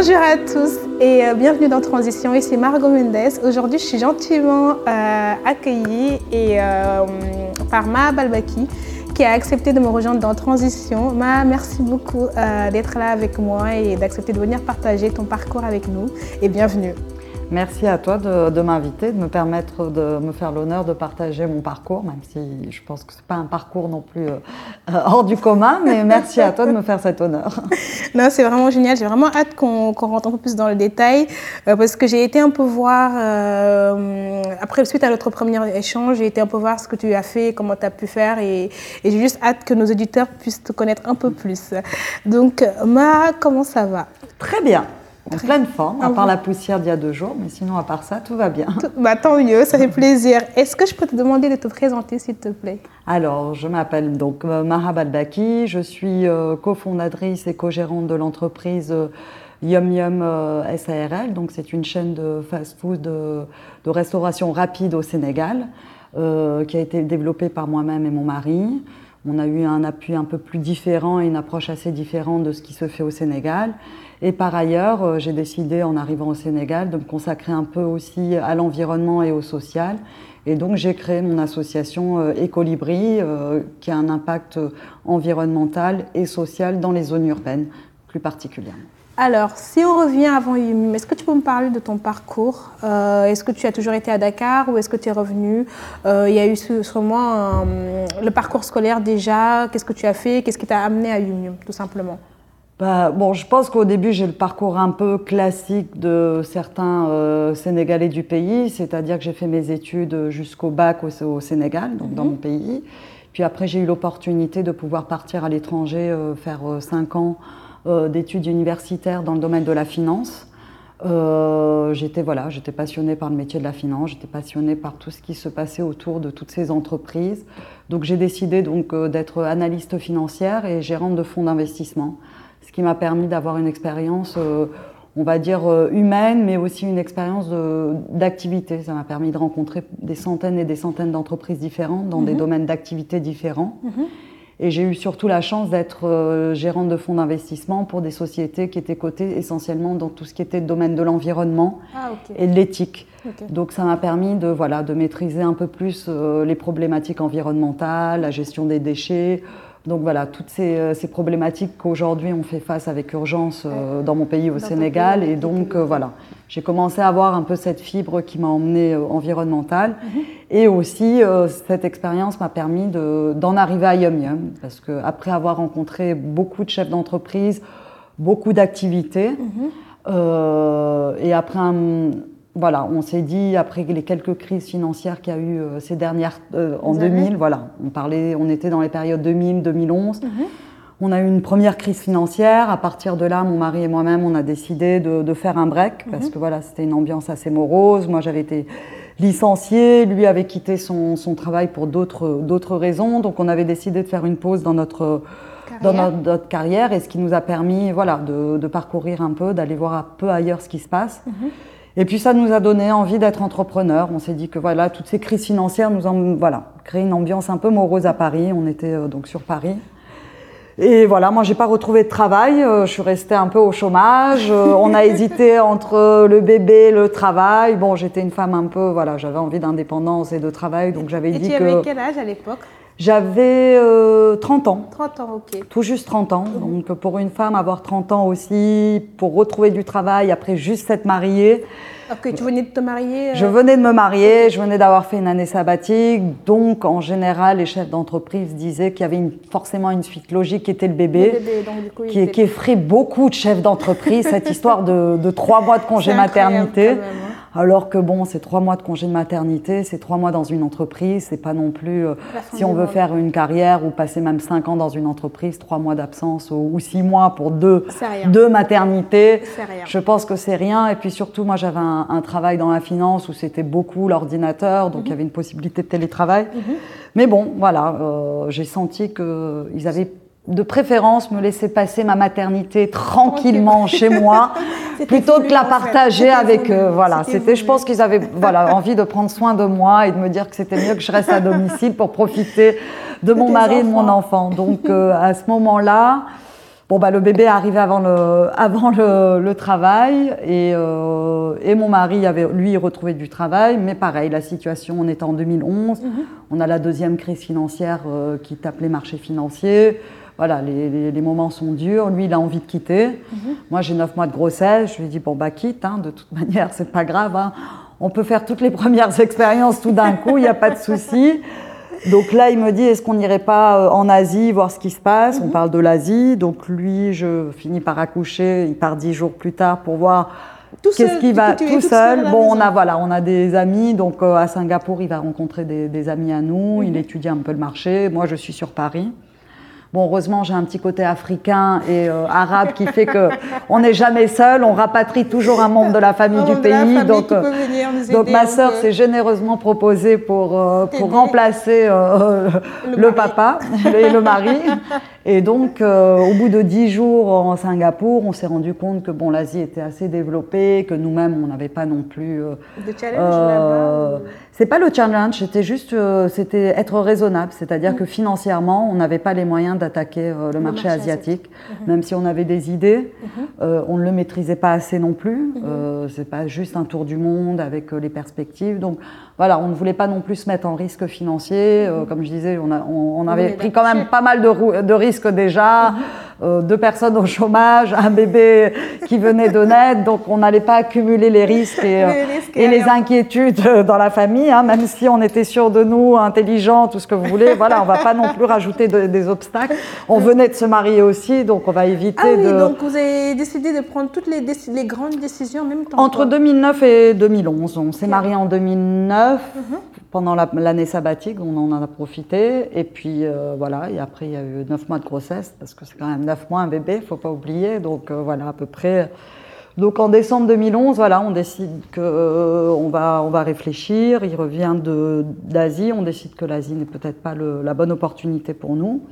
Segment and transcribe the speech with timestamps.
[0.00, 2.32] Bonjour à tous et euh, bienvenue dans Transition.
[2.32, 3.32] Ici Margot Mendes.
[3.42, 7.04] Aujourd'hui, je suis gentiment euh, accueillie euh,
[7.68, 8.68] par Ma Balbaki
[9.16, 11.10] qui a accepté de me rejoindre dans Transition.
[11.10, 12.28] Ma, merci beaucoup
[12.72, 16.06] d'être là avec moi et d'accepter de venir partager ton parcours avec nous.
[16.42, 16.94] Et bienvenue.
[17.50, 21.62] Merci à toi de, m'inviter, de me permettre de me faire l'honneur de partager mon
[21.62, 24.38] parcours, même si je pense que ce n'est pas un parcours non plus euh,
[25.06, 27.60] hors du commun, mais merci à toi de me faire cet honneur.
[28.14, 28.96] Non, c'est vraiment génial.
[28.96, 31.26] J'ai vraiment hâte qu'on rentre un peu plus dans le détail,
[31.68, 36.16] euh, parce que j'ai été un peu voir, euh, après, suite à notre premier échange,
[36.16, 38.38] j'ai été un peu voir ce que tu as fait, comment tu as pu faire,
[38.38, 38.64] et,
[39.04, 41.74] et j'ai juste hâte que nos auditeurs puissent te connaître un peu plus.
[42.24, 44.06] Donc, Ma, comment ça va?
[44.38, 44.84] Très bien
[45.32, 47.82] en pleine forme, à part la poussière d'il y a deux jours, mais sinon, à
[47.82, 48.66] part ça, tout va bien.
[48.96, 50.40] Bah, tant mieux, ça fait plaisir.
[50.56, 52.78] Est-ce que je peux te demander de te présenter, s'il te plaît?
[53.06, 58.90] Alors, je m'appelle donc euh, Mahab Albaki, je suis euh, cofondatrice et co-gérante de l'entreprise
[58.90, 59.08] euh,
[59.62, 60.24] Yum Yum
[60.76, 63.40] SARL, donc c'est une chaîne de fast-food de,
[63.84, 65.66] de, restauration rapide au Sénégal,
[66.14, 68.82] qui a été développée par moi-même et mon mari.
[69.30, 72.52] On a eu un appui un peu plus différent et une approche assez différente de
[72.52, 73.74] ce qui se fait au Sénégal.
[74.22, 77.82] Et par ailleurs, euh, j'ai décidé en arrivant au Sénégal de me consacrer un peu
[77.82, 79.96] aussi à l'environnement et au social.
[80.46, 84.58] Et donc j'ai créé mon association euh, euh, qui a un impact
[85.04, 87.66] environnemental et social dans les zones urbaines,
[88.06, 88.97] plus particulièrement.
[89.20, 92.70] Alors, si on revient avant Yumi, est-ce que tu peux me parler de ton parcours?
[92.84, 95.66] Est-ce que tu as toujours été à Dakar ou est-ce que tu es revenu?
[96.04, 97.64] Il y a eu sûrement
[98.22, 99.66] le parcours scolaire déjà.
[99.72, 100.42] Qu'est-ce que tu as fait?
[100.42, 102.20] Qu'est-ce qui t'a amené à Yumi, tout simplement?
[102.78, 107.54] Bah, bon, je pense qu'au début, j'ai le parcours un peu classique de certains euh,
[107.56, 112.24] Sénégalais du pays, c'est-à-dire que j'ai fait mes études jusqu'au bac au, Sénégal, donc dans
[112.24, 112.30] mhm.
[112.30, 112.84] mon pays.
[113.32, 117.36] Puis après, j'ai eu l'opportunité de pouvoir partir à l'étranger, euh, faire euh, cinq ans
[117.86, 120.46] d'études universitaires dans le domaine de la finance.
[121.02, 125.22] j'étais voilà, j'étais passionnée par le métier de la finance, j'étais passionnée par tout ce
[125.22, 127.46] qui se passait autour de toutes ces entreprises.
[127.88, 132.18] Donc j'ai décidé donc d'être analyste financière et gérante de fonds d'investissement
[132.68, 134.66] ce qui m'a permis d'avoir une expérience, euh,
[135.16, 137.48] on va dire, euh, humaine, mais aussi une expérience
[138.10, 138.82] d'activité.
[138.82, 142.38] Ça m'a permis de rencontrer des centaines et des centaines d'entreprises différentes dans des mhm.
[142.38, 143.78] domaines d'activité différents.
[143.82, 144.04] Mhm.
[144.60, 148.68] Et j'ai eu surtout la chance d'être euh, gérante de fonds d'investissement pour des sociétés
[148.68, 152.46] qui étaient cotées essentiellement dans tout ce qui était le domaine de l'environnement ah, et
[152.46, 153.06] de l'éthique.
[153.50, 158.30] Donc ça m'a permis de, voilà, de maîtriser un peu plus les problématiques environnementales, la
[158.30, 159.42] gestion des déchets,
[159.88, 164.26] donc voilà, toutes ces, euh, problématiques qu'aujourd'hui on fait face avec urgence euh, dans mon
[164.26, 165.24] pays au Sénégal.
[165.24, 166.12] et donc euh, voilà,
[166.46, 169.96] j'ai commencé à avoir un peu cette fibre qui m'a emmenée environnementale.
[170.02, 170.20] Mhm.
[170.50, 171.20] Et aussi,
[171.66, 174.38] cette expérience m'a permis d'en arriver à Yum Yum.
[174.62, 177.60] Parce qu'après avoir rencontré beaucoup de chefs d'entreprise,
[178.18, 181.16] beaucoup d'activités, mhm.
[181.22, 181.74] et après un
[182.58, 185.94] voilà, on s'est dit, après les quelques crises financières qu'il y a eu euh, ces
[185.94, 190.24] dernières, euh, en 2000, voilà, on parlait, on était dans les périodes 2000-2011.
[190.24, 190.30] Mhm.
[191.00, 192.68] On a eu une première crise financière.
[192.70, 196.06] À partir de là, mon mari et moi-même, on a décidé de, faire un break
[196.10, 196.30] parce mhm.
[196.32, 198.08] que voilà, c'était une ambiance assez morose.
[198.08, 198.66] Moi, j'avais été
[199.20, 203.20] licenciée, lui avait quitté son, travail pour d'autres raisons.
[203.20, 205.22] Donc, on avait décidé de faire une pause dans notre
[205.68, 206.10] carrière.
[206.10, 209.76] dans notre, carrière et ce qui nous a permis voilà, de, parcourir un peu, d'aller
[209.76, 211.22] voir un peu ailleurs ce qui se passe.
[211.24, 211.50] Mhm.
[211.96, 214.08] Et puis ça nous a donné envie d'être entrepreneur.
[214.12, 217.50] On s'est dit que voilà, toutes ces crises financières nous ont voilà, créé une ambiance
[217.50, 218.52] un peu morose à Paris.
[218.52, 219.76] On était euh, donc sur Paris.
[220.80, 223.72] Et voilà, moi j'ai pas retrouvé de travail, euh, je suis restée un peu au
[223.72, 224.48] chômage.
[224.48, 227.74] Euh, on a hésité entre le bébé, le travail.
[227.74, 231.32] Bon, j'étais une femme un peu, voilà, j'avais envie d'indépendance et de travail, donc j'avais
[231.32, 231.54] dit que.
[231.54, 232.60] Et tu avais quel âge à l'époque?
[232.98, 233.78] J'avais
[234.40, 234.88] 30 ans.
[234.90, 235.68] 30 ans, ok.
[235.68, 236.44] Tout juste 30 ans.
[236.60, 241.04] Donc pour une femme, avoir 30 ans aussi, pour retrouver du travail après juste s'être
[241.04, 241.64] mariée,
[242.10, 245.18] Ok, tu venais de te marier Je venais de me marier, je venais d'avoir fait
[245.18, 246.22] une année sabbatique.
[246.46, 250.70] Donc, en général, les chefs d'entreprise disaient qu'il y avait forcément une suite logique qui
[250.70, 251.38] était le bébé,
[252.08, 256.90] qui, effraie beaucoup de chefs d'entreprise, cette histoire de, trois mois de congé maternité.
[256.90, 256.96] Hein.
[257.54, 260.62] Alors que bon, c'est trois mois de congé de maternité, c'est trois mois dans une
[260.62, 262.14] entreprise, c'est pas non plus, euh,
[262.54, 265.78] si on veut faire une carrière ou passer même cinq ans dans une entreprise, trois
[265.78, 267.86] mois d'absence ou, six mois pour deux,
[268.26, 269.42] deux maternités,
[269.86, 270.86] je pense que c'est rien.
[270.88, 275.02] Et puis surtout, moi j'avais un, travail dans la finance où c'était beaucoup l'ordinateur, donc
[275.06, 276.46] il y avait une possibilité de télétravail.
[276.54, 276.74] Mhm.
[277.14, 280.10] Mais bon, voilà, euh, j'ai senti qu'ils avaient
[280.48, 284.52] de préférence me laisser passer ma maternité tranquillement chez moi
[285.06, 286.88] plutôt que la partager avec eux.
[286.88, 290.16] Voilà, c'était, je pense qu'ils avaient voilà, envie de prendre soin de moi et de
[290.16, 292.78] me dire que c'était mieux que je reste à domicile pour profiter
[293.22, 294.50] de mon mari et de mon enfant.
[294.50, 296.22] Donc euh, à ce moment-là,
[296.88, 301.88] Bon, bah, le bébé est arrivé avant le, avant le, travail et, euh, et, mon
[301.88, 303.76] mari avait, lui, retrouvé du travail.
[303.78, 306.02] Mais pareil, la situation, on était en 2011.
[306.02, 306.10] Mhm.
[306.50, 310.00] On a la deuxième crise financière euh, qui tape les marchés financiers.
[310.38, 312.08] Voilà, les, les, moments sont durs.
[312.10, 313.08] Lui, il a envie de quitter.
[313.08, 313.54] Mhm.
[313.70, 314.94] Moi, j'ai neuf mois de grossesse.
[314.94, 317.36] Je lui ai dit, bon, bah, quitte, hein, de toute manière, c'est pas grave.
[317.36, 317.52] Hein.
[318.00, 320.78] On peut faire toutes les premières expériences tout d'un coup, il n'y a pas de
[320.78, 321.42] souci.
[322.06, 324.90] Donc là, il me dit, est-ce qu'on n'irait pas euh, en Asie voir ce qui
[324.90, 325.40] se passe?
[325.40, 325.50] On mhm.
[325.50, 326.36] parle de l'Asie.
[326.36, 328.66] Donc lui, je finis par accoucher.
[328.66, 330.30] Il part dix jours plus tard pour voir
[330.82, 332.30] qu'est-ce qui va tout seul.
[332.30, 333.94] Bon, on a voilà, on a des amis.
[333.94, 336.82] Donc euh, à Singapour, il va rencontrer des, amis à nous.
[336.82, 336.96] Il mhm.
[336.96, 338.08] étudie un peu le marché.
[338.08, 339.12] Moi, je suis sur Paris.
[339.94, 343.30] Bon, heureusement, j'ai un petit côté africain et euh, arabe qui fait que
[343.70, 344.62] on n'est jamais seul.
[344.62, 347.04] On rapatrie toujours un membre de la famille du pays.
[347.06, 347.42] donc, euh,
[348.12, 352.50] donc ma sœur s'est généreusement proposée pour euh, pour remplacer le,
[352.98, 354.58] le papa et le mari.
[355.24, 359.30] Et donc, au bout de dix jours en Singapour, on s'est rendu compte que bon,
[359.30, 362.40] l'Asie était assez développée, que nous-mêmes, on n'avait pas non plus.
[362.86, 364.20] de challenge là-bas.
[364.58, 369.20] C'est pas le challenge, c'était juste euh, c'était être raisonnable, c'est-à-dire que financièrement, on n'avait
[369.20, 371.86] pas les moyens d'attaquer euh, le, marché, asiatique, mhm.
[371.86, 373.46] même si on avait des idées, mhm.
[373.62, 375.52] euh, on ne le maîtrisait pas assez non plus.
[375.54, 376.08] Mhm.
[376.08, 378.80] c'est pas juste un tour du monde avec les perspectives.
[378.80, 378.98] Donc
[379.36, 381.88] voilà, on ne voulait pas non plus se mettre en risque financier.
[382.08, 385.94] comme je disais, on, on, avait pris quand même pas mal de, de risques déjà.
[386.40, 388.72] Euh, deux personnes au chômage, un bébé
[389.06, 392.06] qui venait de naître, donc on n'allait pas accumuler les risques et,
[392.54, 396.86] les, euh, inquiétudes dans la famille, hein, même si on était sûr de nous, intelligents,
[396.86, 397.54] tout ce que vous voulez.
[397.54, 399.74] Voilà, on va pas non plus rajouter des obstacles.
[400.08, 402.56] On venait de se marier aussi, donc on va éviter ah oui, de.
[402.56, 405.98] Donc vous avez décidé de prendre toutes les, les grandes décisions en même temps.
[405.98, 409.40] Entre 2009 et 2011, on s'est marié en 2009
[410.10, 412.78] pendant l'année sabbatique, on en a profité.
[412.78, 415.74] Et puis euh, voilà, et après il y a eu neuf mois de grossesse, parce
[415.74, 417.78] que c'est quand même neuf mois un bébé, il ne faut pas oublier.
[417.78, 419.10] Donc euh, voilà, à peu près.
[419.76, 424.24] Donc en décembre 2011, voilà, on décide qu'on euh, on va, on va réfléchir.
[424.24, 424.74] Il revient
[425.44, 429.02] d'Asie, on décide que l'Asie n'est peut-être pas le, la bonne opportunité pour nous.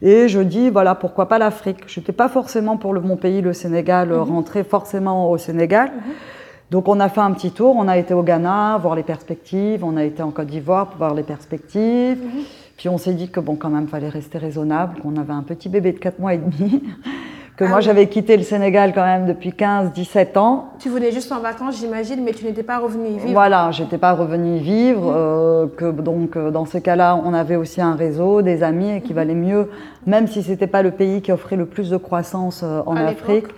[0.00, 1.84] Et je dis, voilà, pourquoi pas l'Afrique?
[1.86, 4.18] Je n'étais pas forcément pour le, mon pays, le Sénégal, mm-hmm.
[4.22, 5.90] rentrer forcément au Sénégal.
[5.90, 6.41] Mm-hmm.
[6.72, 9.84] Donc on a fait un petit tour, on a été au Ghana, voir les perspectives,
[9.84, 12.16] on a été en Côte d'Ivoire pour voir les perspectives.
[12.16, 12.44] Mhm.
[12.78, 15.68] Puis on s'est dit que bon, quand même, fallait rester raisonnable, qu'on avait un petit
[15.68, 16.82] bébé de 4 mois et demi,
[17.58, 20.70] que moi ah j'avais quitté le Sénégal quand même depuis 15-17 ans.
[20.78, 23.32] Tu voulais juste en vacances, j'imagine, mais tu n'étais pas revenu y vivre.
[23.32, 25.02] Voilà, j'étais pas revenu y vivre.
[25.02, 25.14] Mhm.
[25.14, 29.00] Euh, que donc euh, dans ce cas-là, on avait aussi un réseau, des amis, et
[29.02, 29.16] qui mhm.
[29.16, 29.68] valait mieux,
[30.06, 33.48] même si c'était pas le pays qui offrait le plus de croissance euh, en Afrique.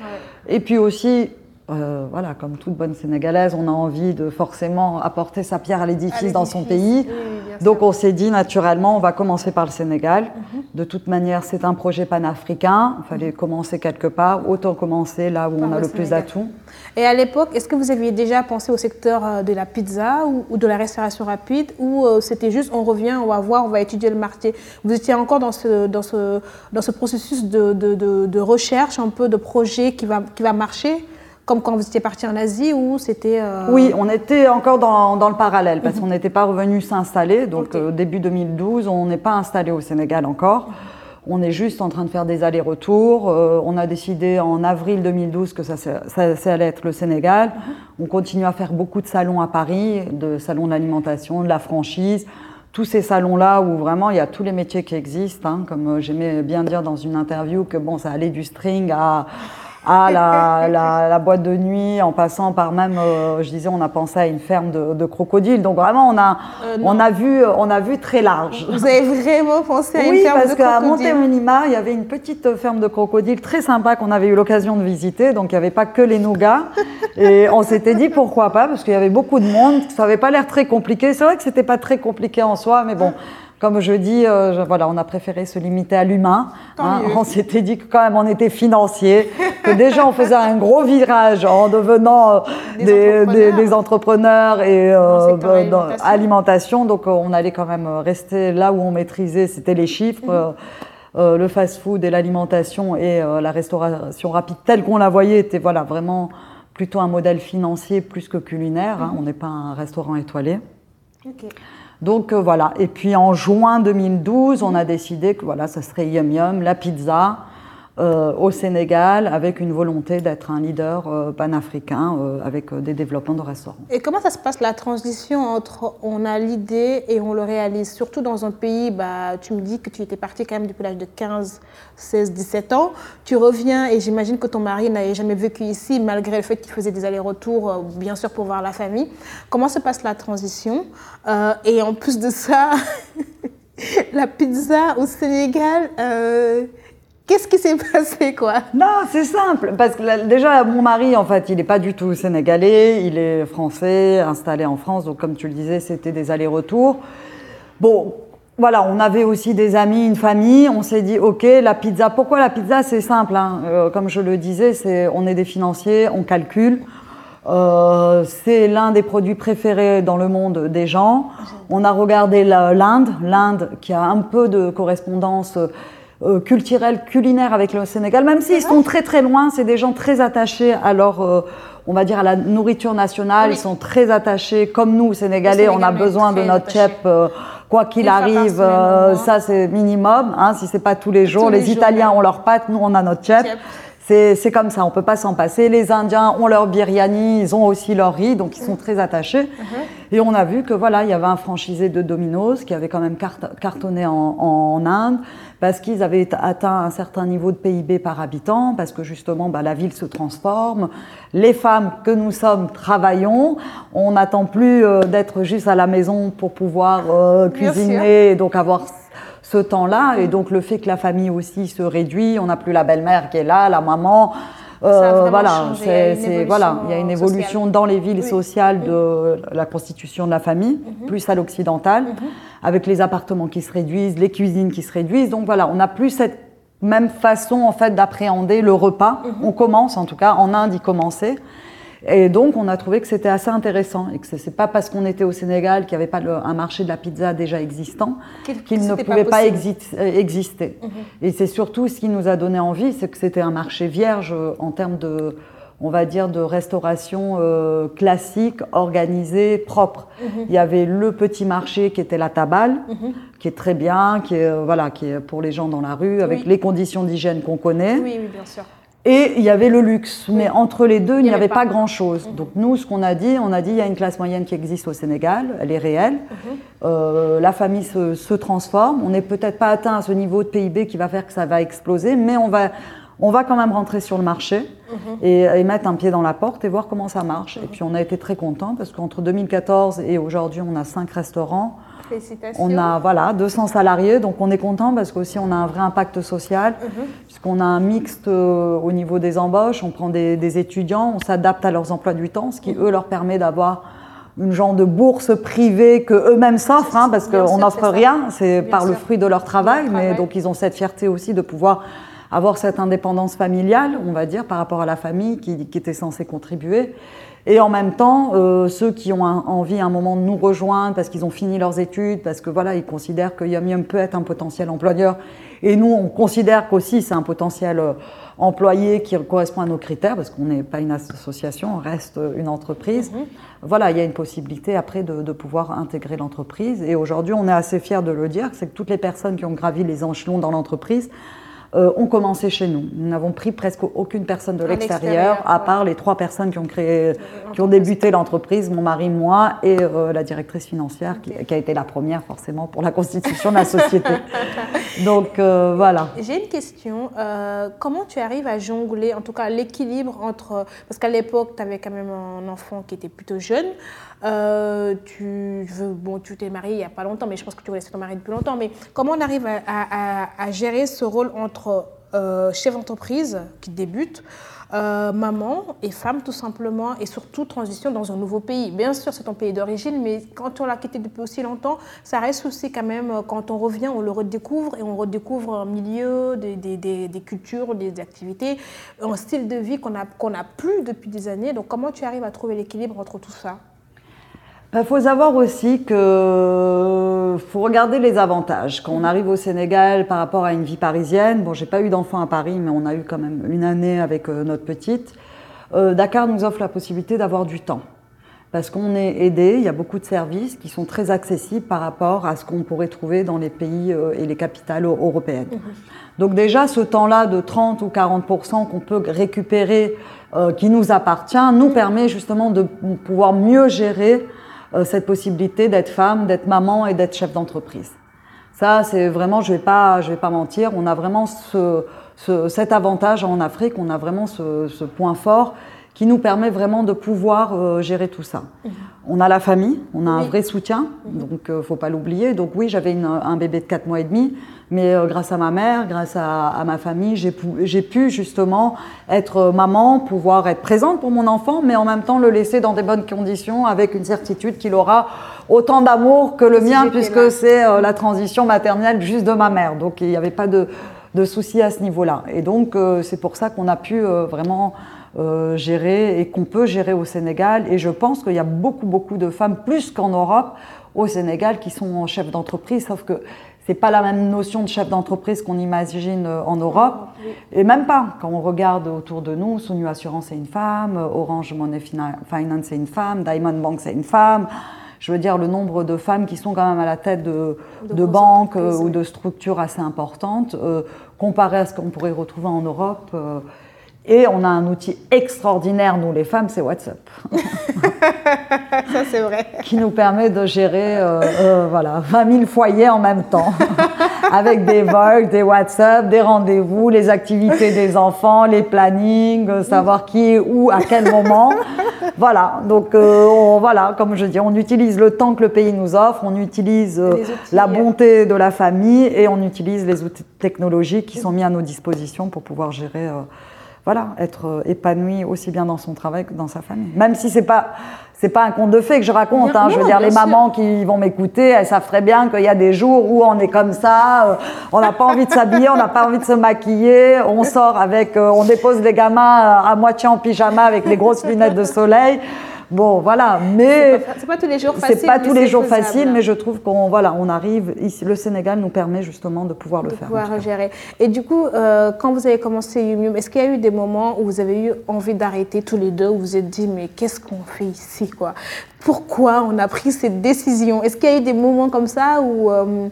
[0.48, 1.30] Et puis aussi,
[1.70, 5.86] euh, voilà, comme toute bonne Sénégalaise, on a envie de forcément apporter sa pierre à
[5.86, 7.06] l'édifice dans son pays.
[7.62, 10.24] Donc on s'est dit naturellement, on va commencer par le Sénégal.
[10.24, 10.62] Mhm.
[10.74, 12.96] De toute manière, c'est un projet panafricain.
[12.98, 14.48] Il fallait commencer quelque part.
[14.48, 16.48] Autant commencer là où on a le, plus d'atouts.
[16.96, 20.26] Et à l'époque, est-ce que vous aviez déjà pensé au secteur euh, de la pizza
[20.26, 23.68] ou, de la restauration rapide Ou euh, c'était juste on revient, on va voir, on
[23.68, 24.54] va étudier le marché?
[24.84, 26.40] Vous étiez encore dans ce, dans ce,
[26.72, 27.94] dans ce processus de, de,
[28.26, 31.04] de, recherche, un peu de projet qui va, qui va marcher?
[31.44, 33.38] Comme quand vous étiez parti en Asie ou c'était...
[33.40, 37.46] Euh, oui, on était encore dans, dans le parallèle parce qu'on n'était pas revenu s'installer.
[37.46, 40.70] Donc euh, début 2012, on n'est pas installé au Sénégal encore.
[41.26, 43.28] On est juste en train de faire des allers-retours.
[43.28, 47.52] Euh, on a décidé en avril 2012 que ça, ça, ça, allait être le Sénégal.
[47.98, 52.26] On continue à faire beaucoup de salons à Paris, de salons d'alimentation, de la franchise
[52.72, 56.00] tous ces salons-là où vraiment il y a tous les métiers qui existent, hein, comme
[56.00, 59.26] j'aimais bien dire dans une interview que bon, ça allait du string à,
[59.86, 63.80] à la, la, la, boîte de nuit, en passant par même, euh, je disais, on
[63.80, 65.62] a pensé à une ferme de, de crocodiles.
[65.62, 68.66] Donc vraiment, on a, euh, on a vu, on a vu très large.
[68.70, 71.76] Vous avez vraiment pensé à une ferme de crocodiles Oui, parce qu'à Montémonima, il y
[71.76, 75.32] avait une petite ferme de crocodiles très sympa qu'on avait eu l'occasion de visiter.
[75.32, 76.64] Donc il n'y avait pas que les nougats.
[77.16, 79.82] Et on s'était dit pourquoi pas, parce qu'il y avait beaucoup de monde.
[79.94, 81.12] Ça n'avait pas l'air très compliqué.
[81.12, 83.12] C'est vrai que c'était pas très compliqué en soi, mais bon
[83.64, 86.50] comme je dis, euh, voilà, on a préféré se limiter à l'humain.
[86.76, 87.00] Hein.
[87.16, 89.30] on s'était dit que quand même on était financier,
[89.62, 92.42] que déjà on faisait un gros virage en devenant
[92.78, 94.60] euh, des, entrepreneurs.
[94.60, 95.38] et euh,
[95.70, 96.84] dans alimentation.
[96.84, 100.54] Donc on allait quand même rester là où on maîtrisait, c'était les chiffres.
[101.14, 101.36] Mhm.
[101.36, 106.28] le fast-food et l'alimentation et la restauration rapide telle qu'on la voyait était voilà vraiment
[106.74, 108.98] plutôt un modèle financier plus que culinaire.
[109.00, 109.12] Hein.
[109.12, 109.18] Mhm.
[109.20, 110.58] On n'est pas un restaurant étoilé.
[112.02, 112.74] Donc euh, voilà.
[112.78, 116.74] Et puis en juin 2012, on a décidé que voilà, ça serait Yum Yum, la
[116.74, 117.38] pizza.
[117.96, 123.34] Euh, au Sénégal avec une volonté d'être un leader euh, panafricain euh, avec des développements
[123.36, 123.76] de restaurants.
[123.88, 127.92] Et comment ça se passe la transition entre on a l'idée et on le réalise?
[127.92, 130.82] Surtout dans un pays, bah, tu me dis que tu étais parti quand même depuis
[130.82, 131.60] l'âge de 15,
[131.94, 132.94] 16, 17 ans.
[133.24, 136.72] Tu reviens et j'imagine que ton mari n'avait jamais vécu ici malgré le fait qu'il
[136.72, 139.08] faisait des allers-retours, bien sûr pour voir la famille.
[139.50, 140.86] Comment se passe la transition?
[141.64, 142.72] Et en plus de ça,
[144.12, 145.90] la pizza au Sénégal
[147.26, 148.54] Qu'est-ce qui s'est passé, quoi?
[148.74, 149.72] Non, c'est simple.
[149.78, 153.04] Parce que déjà, mon mari, en fait, il n'est pas du tout sénégalais.
[153.06, 155.06] Il est français, installé en France.
[155.06, 156.98] Donc, comme tu le disais, c'était des allers-retours.
[157.80, 158.14] Bon,
[158.58, 160.68] voilà, on avait aussi des amis, une famille.
[160.68, 162.10] On s'est dit, OK, la pizza.
[162.10, 162.82] Pourquoi la pizza?
[162.82, 163.34] C'est simple.
[163.36, 163.62] Hein.
[163.64, 166.82] Euh, comme je le disais, on est des financiers, on calcule.
[167.46, 171.30] Euh, c'est l'un des produits préférés dans le monde des gens.
[171.70, 175.58] On a regardé l'Inde, l'Inde qui a un peu de correspondance
[176.24, 179.92] euh, culturel, culinaire avec le Sénégal, même s'ils sont très très loin, c'est des gens
[179.92, 181.42] très attachés à leur, euh,
[181.86, 185.82] on va dire, à la nourriture nationale, ils sont très attachés, comme nous, Sénégalais, on
[185.82, 187.28] a besoin de notre chef, euh,
[187.68, 191.50] quoi qu'il arrive, ça c'est minimum, hein, si c'est pas tous les jours.
[191.50, 193.44] les, Italiens ont leur pâte, nous on a notre chef.
[194.06, 195.70] C'est comme ça, on peut pas s'en passer.
[195.70, 199.44] Les Indiens ont leur biryani, ils ont aussi leur riz, donc ils sont très attachés.
[199.44, 200.12] Uh-huh.
[200.12, 202.88] Et on a vu que voilà, il y avait un franchisé de Domino's qui avait
[202.88, 203.16] quand même
[203.60, 205.18] cartonné en, Inde
[205.58, 209.62] parce qu'ils avaient atteint un certain niveau de PIB par habitant, parce que justement bah,
[209.62, 210.90] la ville se transforme.
[211.32, 213.56] Les femmes que nous sommes travaillons.
[213.94, 218.54] On n'attend plus euh, d'être juste à la maison pour pouvoir euh, cuisiner et donc
[218.54, 218.82] avoir
[219.54, 220.16] ce temps-là.
[220.18, 223.30] Et donc le fait que la famille aussi se réduit, on n'a plus la belle-mère
[223.30, 224.32] qui est là, la maman.
[224.82, 229.64] Euh, voilà, c'est voilà, il y a une évolution dans les villes sociales de la
[229.64, 231.06] constitution de la famille, mhm.
[231.06, 232.14] plus à l'occidental, mhm.
[232.62, 235.30] avec les appartements qui se réduisent, les cuisines qui se réduisent.
[235.30, 236.38] Donc voilà, on n'a plus cette
[236.82, 239.22] même façon en fait d'appréhender le repas.
[239.24, 239.44] Mhm.
[239.44, 241.36] On commence, en tout cas, en Inde, y commencer.
[242.06, 244.90] Et donc, on a trouvé que c'était assez intéressant et que ce n'est pas parce
[244.90, 248.18] qu'on était au Sénégal qu'il n'y avait pas un marché de la pizza déjà existant
[248.66, 250.78] qu'il ne pouvait pas, exister.
[250.82, 250.90] Mhm.
[251.22, 254.32] Et c'est surtout ce qui nous a donné envie, c'est que c'était un marché vierge
[254.32, 255.36] euh, en termes de,
[255.80, 260.08] on va dire, de restauration euh, classique, organisée, propre.
[260.22, 260.44] Mhm.
[260.48, 263.12] Il y avait le petit marché qui était la tabale, mhm.
[263.38, 265.94] qui est très bien, qui est, euh, voilà, qui est pour les gens dans la
[265.94, 267.98] rue, avec les conditions d'hygiène qu'on connaît.
[267.98, 268.64] Oui, oui, bien sûr.
[269.06, 272.26] Et il y avait le luxe, mais entre les deux, il n'y avait pas, grand-chose.
[272.26, 272.34] Mhm.
[272.36, 274.46] Donc nous, ce qu'on a dit, on a dit il y a une classe moyenne
[274.46, 276.14] qui existe au Sénégal, elle est réelle.
[276.14, 276.56] Mhm.
[276.84, 279.02] Euh, la famille se, transforme.
[279.04, 281.44] On n'est peut-être pas atteint à ce niveau de PIB qui va faire que ça
[281.44, 282.70] va exploser, mais on va,
[283.20, 285.18] on va quand même rentrer sur le marché mhm.
[285.22, 287.58] et, et, mettre un pied dans la porte et voir comment ça marche.
[287.58, 291.10] Et puis on a été très contents parce qu'entre 2014 et aujourd'hui, on a cinq
[291.10, 291.78] restaurants.
[292.58, 295.80] On a voilà, 200 salariés, donc on est content parce qu'aussi on a un vrai
[295.80, 297.04] impact social, mhm.
[297.26, 301.64] puisqu'on a un mixte euh, au niveau des embauches, on prend des, étudiants, on s'adapte
[301.64, 303.84] à leurs emplois du temps, ce qui eux leur permet d'avoir
[304.38, 308.84] une genre de bourse privée que eux-mêmes s'offrent, hein, parce qu'on n'offre rien, c'est par
[308.84, 311.84] le fruit de leur travail, mais donc ils ont cette fierté aussi de pouvoir
[312.34, 315.92] avoir cette indépendance familiale, on va dire, par rapport à la famille qui, qui était
[315.92, 316.92] censée contribuer.
[317.46, 320.96] Et en même temps, euh, ceux qui ont envie à un moment de nous rejoindre
[320.96, 324.16] parce qu'ils ont fini leurs études, parce que voilà, ils considèrent que Yum peut être
[324.16, 325.16] un potentiel employeur.
[325.62, 327.92] Et nous, on considère qu'aussi c'est un potentiel euh,
[328.36, 332.48] employé qui correspond à nos critères, parce qu'on n'est pas une association, on reste une
[332.48, 333.12] entreprise.
[333.12, 333.26] Mm-hmm.
[333.62, 336.82] Voilà, il y a une possibilité après de, de pouvoir intégrer l'entreprise.
[336.82, 339.44] Et aujourd'hui, on est assez fiers de le dire, c'est que toutes les personnes qui
[339.44, 341.10] ont gravi les échelons dans l'entreprise
[341.74, 342.84] euh, ont commencé chez nous.
[342.94, 346.66] Nous n'avons pris presque aucune personne de l'extérieur, à part les trois personnes qui ont
[346.66, 347.14] créé,
[347.52, 351.74] qui ont débuté l'entreprise, mon mari, moi et euh, la directrice financière, qui, a été
[351.74, 354.12] la première forcément pour la constitution de la société.
[355.04, 356.08] Donc euh, voilà.
[356.20, 357.10] J'ai une question.
[357.78, 361.78] comment tu arrives à jongler, en tout cas l'équilibre entre, parce qu'à l'époque, tu avais
[361.78, 363.66] quand même un enfant qui était plutôt jeune.
[364.24, 367.54] Euh, tu veux, bon, tu t'es marié il n'y a pas longtemps, mais je pense
[367.54, 368.56] que tu laisser ton mari depuis longtemps.
[368.56, 371.63] Mais comment on arrive à, gérer ce rôle entre
[372.14, 374.22] euh, chef d'entreprise qui débute,
[374.72, 378.70] euh, maman et femme tout simplement, et surtout transition dans un nouveau pays.
[378.70, 382.20] Bien sûr, c'est ton pays d'origine, mais quand on l'a quitté depuis aussi longtemps, ça
[382.20, 386.36] reste aussi quand même, quand on revient, on le redécouvre et on redécouvre un milieu,
[386.36, 388.58] des, des, des, cultures, des activités,
[389.02, 391.52] un style de vie qu'on n'a a plus depuis des années.
[391.52, 393.58] Donc comment tu arrives à trouver l'équilibre entre tout ça?
[394.74, 398.82] Il bah, faut savoir aussi que faut regarder les avantages.
[398.82, 401.90] Quand on arrive au Sénégal par rapport à une vie parisienne, bon, j'ai pas eu
[401.90, 405.14] d'enfant à Paris, mais on a eu quand même une année avec euh, notre petite.
[405.74, 407.82] Euh, Dakar nous offre la possibilité d'avoir du temps.
[408.50, 411.80] parce qu'on est aidé, il y a beaucoup de services qui sont très accessibles par
[411.80, 415.52] rapport à ce qu'on pourrait trouver dans les pays euh, et les capitales européennes.
[415.52, 415.60] Mhm.
[416.18, 418.26] Donc déjà, ce temps-là de 30 ou 40
[418.68, 419.96] qu'on peut récupérer,
[420.34, 422.62] euh, qui nous appartient, nous permet justement de
[423.04, 424.43] pouvoir mieux gérer euh,
[424.82, 427.92] cette possibilité d'être femme, d'être maman et d'être chef d'entreprise.
[428.54, 431.84] Ça, c'est vraiment, je vais pas, je vais pas mentir, on a vraiment ce,
[432.16, 435.54] ce, cet avantage en Afrique, on a vraiment ce, ce point fort
[435.94, 438.44] qui nous permet vraiment de pouvoir euh, gérer tout ça.
[438.64, 438.72] Mhm.
[439.06, 442.34] On a la famille, on a un vrai soutien, donc euh, faut pas l'oublier.
[442.34, 444.34] Donc oui, j'avais un bébé de 4 mois et demi,
[444.70, 448.74] mais euh, grâce à ma mère, grâce à, à ma famille, j'ai pu, pu, justement
[449.08, 452.72] être maman, pouvoir être présente pour mon enfant, mais en même temps le laisser dans
[452.72, 455.08] des bonnes conditions, avec une certitude qu'il aura
[455.48, 459.76] autant d'amour que le mien, puisque c'est euh, la transition maternelle juste de ma mère.
[459.76, 460.68] Donc il n'y avait pas de,
[461.14, 462.22] de soucis à ce niveau-là.
[462.32, 464.74] Et donc c'est pour ça qu'on a pu vraiment
[465.16, 467.66] euh, gérer et qu'on peut gérer au Sénégal.
[467.70, 470.56] Et je pense qu'il y a beaucoup, beaucoup de femmes, plus qu'en Europe,
[470.96, 473.22] au Sénégal, qui sont chefs d'entreprise, sauf que
[473.66, 477.08] c'est pas la même notion de chef d'entreprise qu'on imagine euh, en Europe.
[477.52, 478.16] Et même pas.
[478.20, 482.76] Quand on regarde autour de nous, Sonu Assurance c'est une femme, Orange Money Finance c'est
[482.76, 484.46] une femme, Diamond Bank c'est une femme.
[485.00, 487.58] Je veux dire, le nombre de femmes qui sont quand même à la tête de,
[487.92, 490.56] de, banques euh, ou de structures assez importantes,
[491.18, 493.14] comparé à ce qu'on pourrait retrouver en Europe.
[494.06, 496.98] Et on a un outil extraordinaire, nous les femmes, c'est WhatsApp.
[498.92, 499.46] Ça, c'est vrai.
[499.62, 503.54] Qui nous permet de gérer euh, euh, voilà, 20 000 foyers en même temps.
[504.30, 510.04] Avec des vols, des WhatsApp, des rendez-vous, les activités des enfants, les plannings, euh, savoir
[510.04, 511.52] qui est où, à quel moment.
[512.18, 516.20] Voilà, donc voilà, comme je dis, on utilise le temps que le pays nous offre,
[516.22, 517.02] on utilise
[517.52, 521.50] la bonté de la famille et on utilise les outils technologiques qui sont mis à
[521.50, 523.08] nos dispositions pour pouvoir gérer
[523.84, 526.92] voilà, être euh, épanoui aussi bien dans son travail que dans sa famille.
[526.96, 527.66] Même si c'est pas
[528.16, 529.54] c'est pas un conte de fées que je raconte.
[529.54, 529.68] Hein.
[529.68, 532.54] je veux dire, les mamans qui vont m'écouter, elles savent très bien qu'il y a
[532.54, 534.34] des jours où on est comme ça, euh,
[534.72, 537.76] on n'a pas envie de s'habiller, on n'a pas envie de se maquiller, on sort
[537.76, 541.64] avec, euh, on dépose les gamins à moitié en pyjama avec les grosses lunettes de
[541.64, 542.18] soleil.
[542.74, 544.98] Bon, voilà, mais c'est pas, tous les jours facile.
[544.98, 548.04] C'est pas tous les jours facile, mais je trouve qu'on voilà, on arrive ici.
[548.04, 550.08] Le Sénégal nous permet justement de pouvoir le faire.
[550.08, 550.70] Pouvoir gérer.
[550.98, 553.70] Et du coup, euh, quand vous avez commencé Yumium, est-ce qu'il y a eu des
[553.70, 556.66] moments où vous avez eu envie d'arrêter tous les deux, où vous vous êtes dit
[556.66, 558.32] mais qu'est-ce qu'on fait ici quoi?
[558.80, 560.82] Pourquoi on a pris cette décision?
[560.82, 562.88] Est-ce qu'il y a eu des moments comme ça où euh,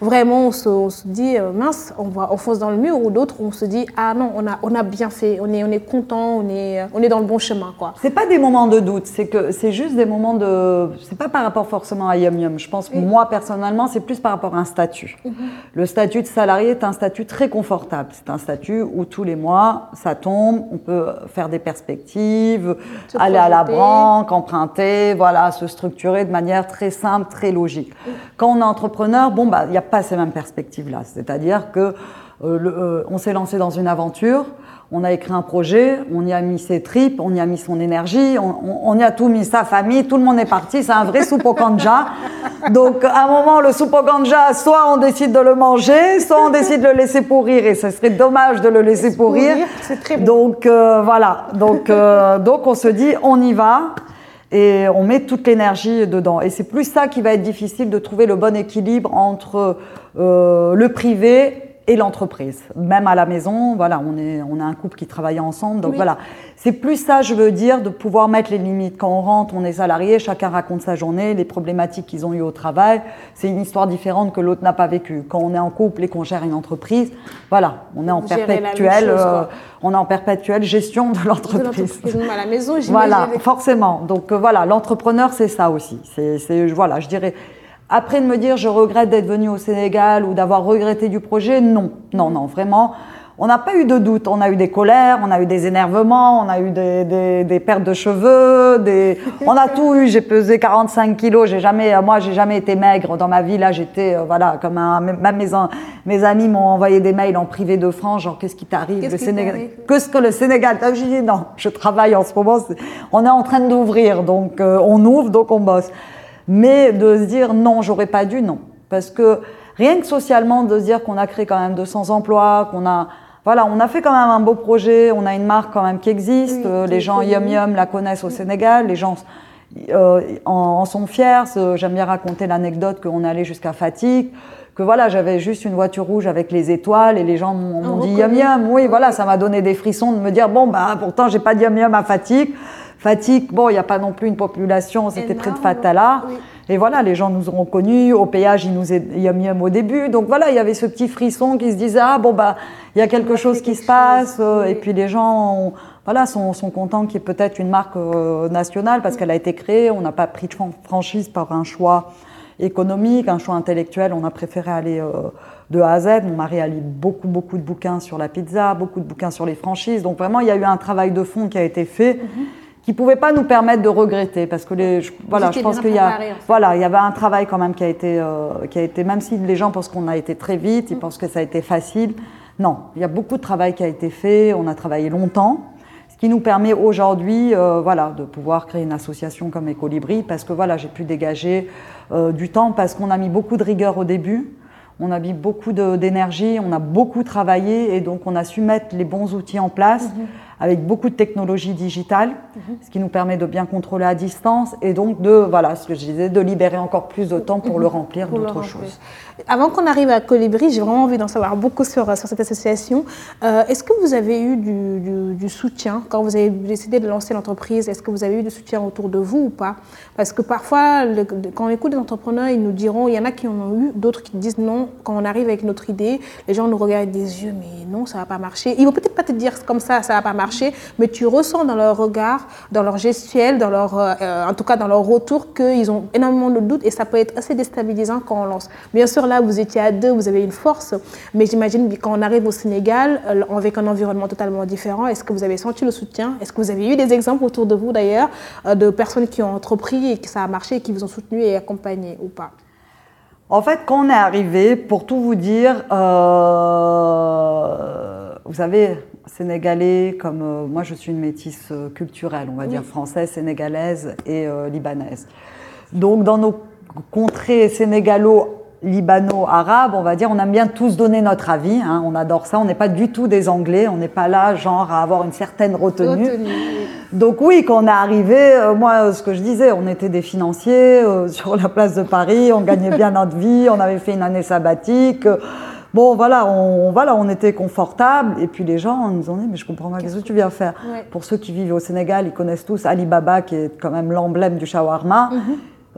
[0.00, 0.50] vraiment on
[0.90, 3.64] se, dit euh, mince, on, va, on fonce dans le mur, ou d'autres on se
[3.64, 6.48] dit ah non, on a, on a bien fait, on est, on est content, on
[6.48, 7.74] est, on est dans le bon chemin.
[7.78, 7.94] quoi.
[8.00, 10.90] C'est pas des moments de doute, c'est que c'est juste des moments de.
[11.08, 12.58] C'est pas par rapport forcément à Yum Yum.
[12.58, 15.16] Je pense que moi personnellement, c'est plus par rapport à un statut.
[15.24, 15.34] Mhm.
[15.74, 18.10] Le statut de salarié est un statut très confortable.
[18.12, 22.76] C'est un statut où tous les mois, ça tombe, on peut faire des perspectives,
[23.18, 27.92] aller à la banque, emprunter, voilà, se structurer de manière très simple, très logique.
[28.36, 31.02] Quand on est entrepreneur, bon, bah, il y a pas ces mêmes perspectives-là.
[31.04, 31.94] C'est-à-dire que euh,
[32.42, 34.46] euh, on s'est lancé dans une aventure,
[34.92, 37.58] on a écrit un projet, on y a mis ses tripes, on y a mis
[37.58, 40.90] son énergie, on, y a tout mis sa famille, tout le monde est parti, c'est
[40.92, 42.06] un vrai soupe au kanja.
[42.70, 46.44] Donc à un moment, le soupe au kanja, soit on décide de le manger, soit
[46.44, 49.58] on décide de le laisser pourrir, et ce serait dommage de le laisser pourrir.
[50.02, 50.24] Très bon.
[50.24, 51.92] Donc euh, voilà, donc,
[52.42, 53.94] donc on se dit, on y va
[54.52, 56.40] et on met toute l'énergie dedans.
[56.40, 59.78] Et c'est plus ça qui va être difficile de trouver le bon équilibre entre
[60.18, 62.62] euh, le privé et l'entreprise.
[62.76, 65.80] Même à la maison, voilà, on, est, on a un couple qui travaille ensemble.
[65.80, 66.18] Donc voilà,
[66.54, 68.96] c'est plus ça, je veux dire, de pouvoir mettre les limites.
[68.96, 72.42] Quand on rentre, on est salarié, chacun raconte sa journée, les problématiques qu'ils ont eues
[72.42, 73.02] au travail.
[73.34, 75.24] C'est une histoire différente que l'autre n'a pas vécue.
[75.28, 77.10] Quand on est en couple et qu'on gère une entreprise,
[77.48, 79.42] voilà, on est en perpétuelle, euh,
[79.82, 82.00] on est en perpétuelle gestion de l'entreprise.
[82.30, 84.02] à la maison, Voilà, forcément.
[84.06, 85.98] Donc euh, voilà, l'entrepreneur, c'est ça aussi.
[86.14, 87.34] C'est, voilà, je dirais
[87.90, 91.60] après de me dire je regrette d'être venu au Sénégal ou d'avoir regretté du projet,
[91.60, 92.92] non, non, non, vraiment.
[93.42, 95.66] On n'a pas eu de doute, on a eu des colères, on a eu des
[95.66, 99.18] énervements, on a eu des, des, pertes de cheveux, des...
[99.46, 100.08] on a tout eu.
[100.08, 103.56] J'ai pesé 45 kilos, j'ai jamais, moi j'ai jamais été maigre dans ma vie.
[103.56, 105.48] Là j'étais, euh, voilà, comme un, même mes,
[106.04, 109.16] mes amis m'ont envoyé des mails en privé de France, genre qu'est-ce qui t'arrive, le
[109.16, 112.58] Sénégal, qu'est-ce que le Sénégal J'ai dit non, je travaille en ce moment,
[113.10, 115.90] on est en train d'ouvrir, donc euh, on ouvre, donc on bosse.
[116.48, 118.58] Mais de se dire non, j'aurais pas dû, non.
[118.88, 119.40] Parce que
[119.76, 123.08] rien que socialement, de se dire qu'on a créé quand même 200 emplois, qu'on a,
[123.44, 126.00] voilà, on a fait quand même un beau projet, on a une marque quand même
[126.00, 129.16] qui existe, les gens Yum Yum la connaissent au Sénégal, les gens
[129.88, 131.44] euh, en, sont fiers.
[131.76, 134.30] J'aime bien raconter l'anecdote qu'on allait jusqu'à Fatigue,
[134.74, 138.12] que voilà, j'avais juste une voiture rouge avec les étoiles et les gens m'ont dit
[138.12, 138.68] Yum Yum.
[138.70, 141.54] Oui, voilà, ça m'a donné des frissons de me dire bon, bah pourtant j'ai pas
[141.54, 142.54] de Yum Yum à Fatigue.
[143.00, 146.24] Fatigue, bon, il n'y a pas non plus une population, c'était près de Fatala.
[146.28, 146.34] oui.
[146.68, 148.12] Et voilà, les gens nous auront connus.
[148.12, 150.08] Au péage, ils nous il y a mis un au début.
[150.08, 152.54] Donc voilà, il y avait ce petit frisson qui se disait ah bon bah
[152.94, 154.36] il y a quelque chose qui quelque se passe.
[154.36, 154.70] chose, oui.
[154.70, 155.72] Et puis les gens ont-
[156.04, 159.34] voilà sont, sont contents qu'il y ait peut-être une marque euh, nationale parce qu'elle a
[159.34, 159.90] été créée.
[159.90, 162.12] On n'a pas pris de fran- franchise par un choix
[162.60, 164.12] économique, un choix intellectuel.
[164.12, 165.10] On a préféré aller euh,
[165.70, 166.08] de A à Z.
[166.24, 169.46] Mon mari a lu beaucoup beaucoup de bouquins sur la pizza, beaucoup de bouquins sur
[169.46, 170.02] les franchises.
[170.02, 172.14] Donc vraiment, il y a eu un travail de fond qui a été fait.
[172.14, 172.44] Mhm.
[172.90, 175.94] Qui pouvait pas nous permettre de regretter parce que les, je- voilà, je pense qu'il
[175.94, 176.32] y a, en fait.
[176.48, 179.04] voilà, il y avait un travail quand même qui a été, euh, qui a été,
[179.04, 181.42] même si les gens pensent qu'on a été très vite, ils pensent que ça a
[181.42, 182.14] été facile.
[182.58, 184.54] Non, il y a beaucoup de travail qui a été fait.
[184.54, 185.66] On a travaillé longtemps,
[186.08, 190.42] ce qui nous permet aujourd'hui, euh, voilà, de pouvoir créer une association comme Ecolibri parce
[190.42, 191.68] que voilà, j'ai pu dégager
[192.10, 194.50] euh, du temps parce qu'on a mis beaucoup de rigueur au début.
[195.02, 198.96] On a mis beaucoup d'énergie, on a beaucoup travaillé et donc on a su mettre
[198.96, 200.26] les bons outils en place Mhm.
[200.60, 202.32] Avec beaucoup de technologies digitales,
[202.84, 205.94] ce qui nous permet de bien contrôler à distance et donc de, voilà, ce que
[205.94, 208.98] je disais, de libérer encore plus de temps pour le remplir d'autres choses.
[209.48, 213.06] Avant qu'on arrive à Colibri, j'ai vraiment envie d'en savoir beaucoup sur, sur cette association.
[213.42, 217.08] Euh, Est-ce que vous avez eu du, du- du soutien quand vous avez décidé de
[217.08, 217.88] lancer l'entreprise?
[217.88, 219.76] Est-ce que vous avez eu du soutien autour de vous ou pas?
[220.14, 223.24] Parce que parfois, le- quand on écoute des entrepreneurs, ils nous diront, il y en
[223.24, 224.90] a qui en ont eu, d'autres qui disent non.
[225.04, 228.18] Quand on arrive avec notre idée, les gens nous regardent des yeux, mais non, ça
[228.18, 228.74] va pas marcher.
[228.78, 230.49] Ils vont peut-être pas te dire comme ça, ça va pas marcher,
[230.98, 234.76] mais tu ressens dans leur regard, dans leur gestuelle, dans leur, euh, en tout cas
[234.76, 238.42] dans leur retour, qu'ils ont énormément de doutes et ça peut être assez déstabilisant quand
[238.42, 238.68] on lance.
[238.92, 240.94] Bien sûr, là, vous étiez à deux, vous avez une force,
[241.34, 245.32] mais j'imagine quand on arrive au Sénégal, euh, avec un environnement totalement différent, est-ce que
[245.32, 246.34] vous avez senti le soutien?
[246.40, 248.28] Est-ce que vous avez eu des exemples autour de vous d'ailleurs
[248.66, 251.08] euh, de personnes qui ont entrepris et que ça a marché et qui vous ont
[251.08, 252.50] soutenu et accompagné ou pas?
[253.48, 255.82] En fait, quand on est arrivé, pour tout vous dire,
[258.44, 258.96] vous savez,
[259.36, 264.16] sénégalais, comme euh, moi je suis une métisse euh, culturelle, on va dire française, sénégalaise
[264.26, 265.26] et euh, libanaise.
[265.92, 266.60] Donc dans nos
[267.10, 272.14] contrées sénégalo libano-arabes, on va dire, on aime bien tous donner notre avis, hein, on
[272.14, 275.02] adore ça, on n'est pas du tout des Anglais, on n'est pas là genre à
[275.02, 276.24] avoir une certaine retenue.
[276.24, 276.48] Retenue.
[277.12, 280.22] Donc oui, quand on est arrivé, euh, moi, ce que je disais, on était des
[280.22, 284.22] financiers sur la place de Paris, on gagnait bien notre vie, on avait fait une
[284.22, 285.26] année sabbatique.
[285.92, 288.40] Bon, voilà, on, voilà, on était confortable.
[288.40, 290.50] Et puis les gens nous ont dit, mais je comprends pas, qu'est-ce que tu viens
[290.50, 290.74] faire?
[290.90, 291.04] Ouais.
[291.10, 294.56] Pour ceux qui vivent au Sénégal, ils connaissent tous Alibaba, qui est quand même l'emblème
[294.56, 295.30] du shawarma.